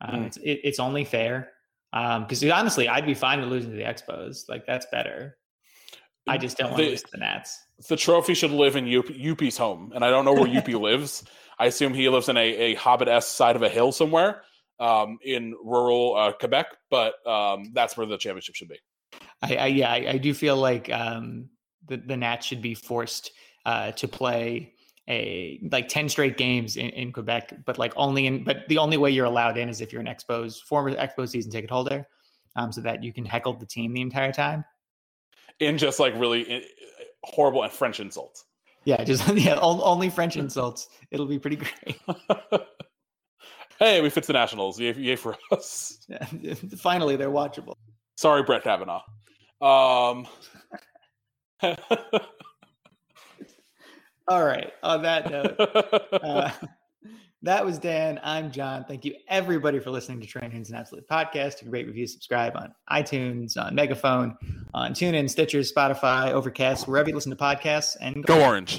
[0.00, 0.26] Um, mm.
[0.26, 1.50] It's it, it's only fair
[1.92, 4.48] because um, honestly, I'd be fine with losing to the Expos.
[4.48, 5.36] Like that's better.
[6.26, 7.58] I just don't want the, to lose to the Nats.
[7.88, 11.24] The trophy should live in Youppi, Youppi's home, and I don't know where Youppi lives.
[11.58, 14.42] I assume he lives in a, a Hobbit s side of a hill somewhere
[14.80, 18.78] um, in rural uh, Quebec, but um, that's where the championship should be.
[19.42, 21.50] I, I yeah, I, I, do feel like um,
[21.86, 23.32] the the Nats should be forced
[23.66, 24.74] uh, to play
[25.08, 28.96] a like 10 straight games in, in Quebec, but like only in but the only
[28.96, 32.06] way you're allowed in is if you're an Expos former Expo season ticket holder,
[32.56, 34.64] um, so that you can heckle the team the entire time
[35.58, 36.60] in just like really eh,
[37.22, 38.44] horrible and French insults.
[38.84, 40.88] Yeah, just yeah, only French insults.
[41.10, 42.00] It'll be pretty great.
[43.80, 44.78] hey, we fit the Nationals.
[44.78, 46.06] Yay, yay for us.
[46.08, 47.74] Yeah, finally, they're watchable.
[48.16, 49.02] Sorry, Brett Kavanaugh.
[49.60, 50.26] Um...
[54.28, 54.72] All right.
[54.84, 56.50] On that note, uh,
[57.42, 58.20] that was Dan.
[58.22, 58.84] I'm John.
[58.84, 61.54] Thank you, everybody, for listening to Troy Nunes Is An Absolute Podcast.
[61.54, 64.36] You can rate, review, subscribe on iTunes, on Megaphone,
[64.72, 67.96] on TuneIn, Stitcher, Spotify, Overcast, wherever you listen to podcasts.
[68.00, 68.78] And go, go orange.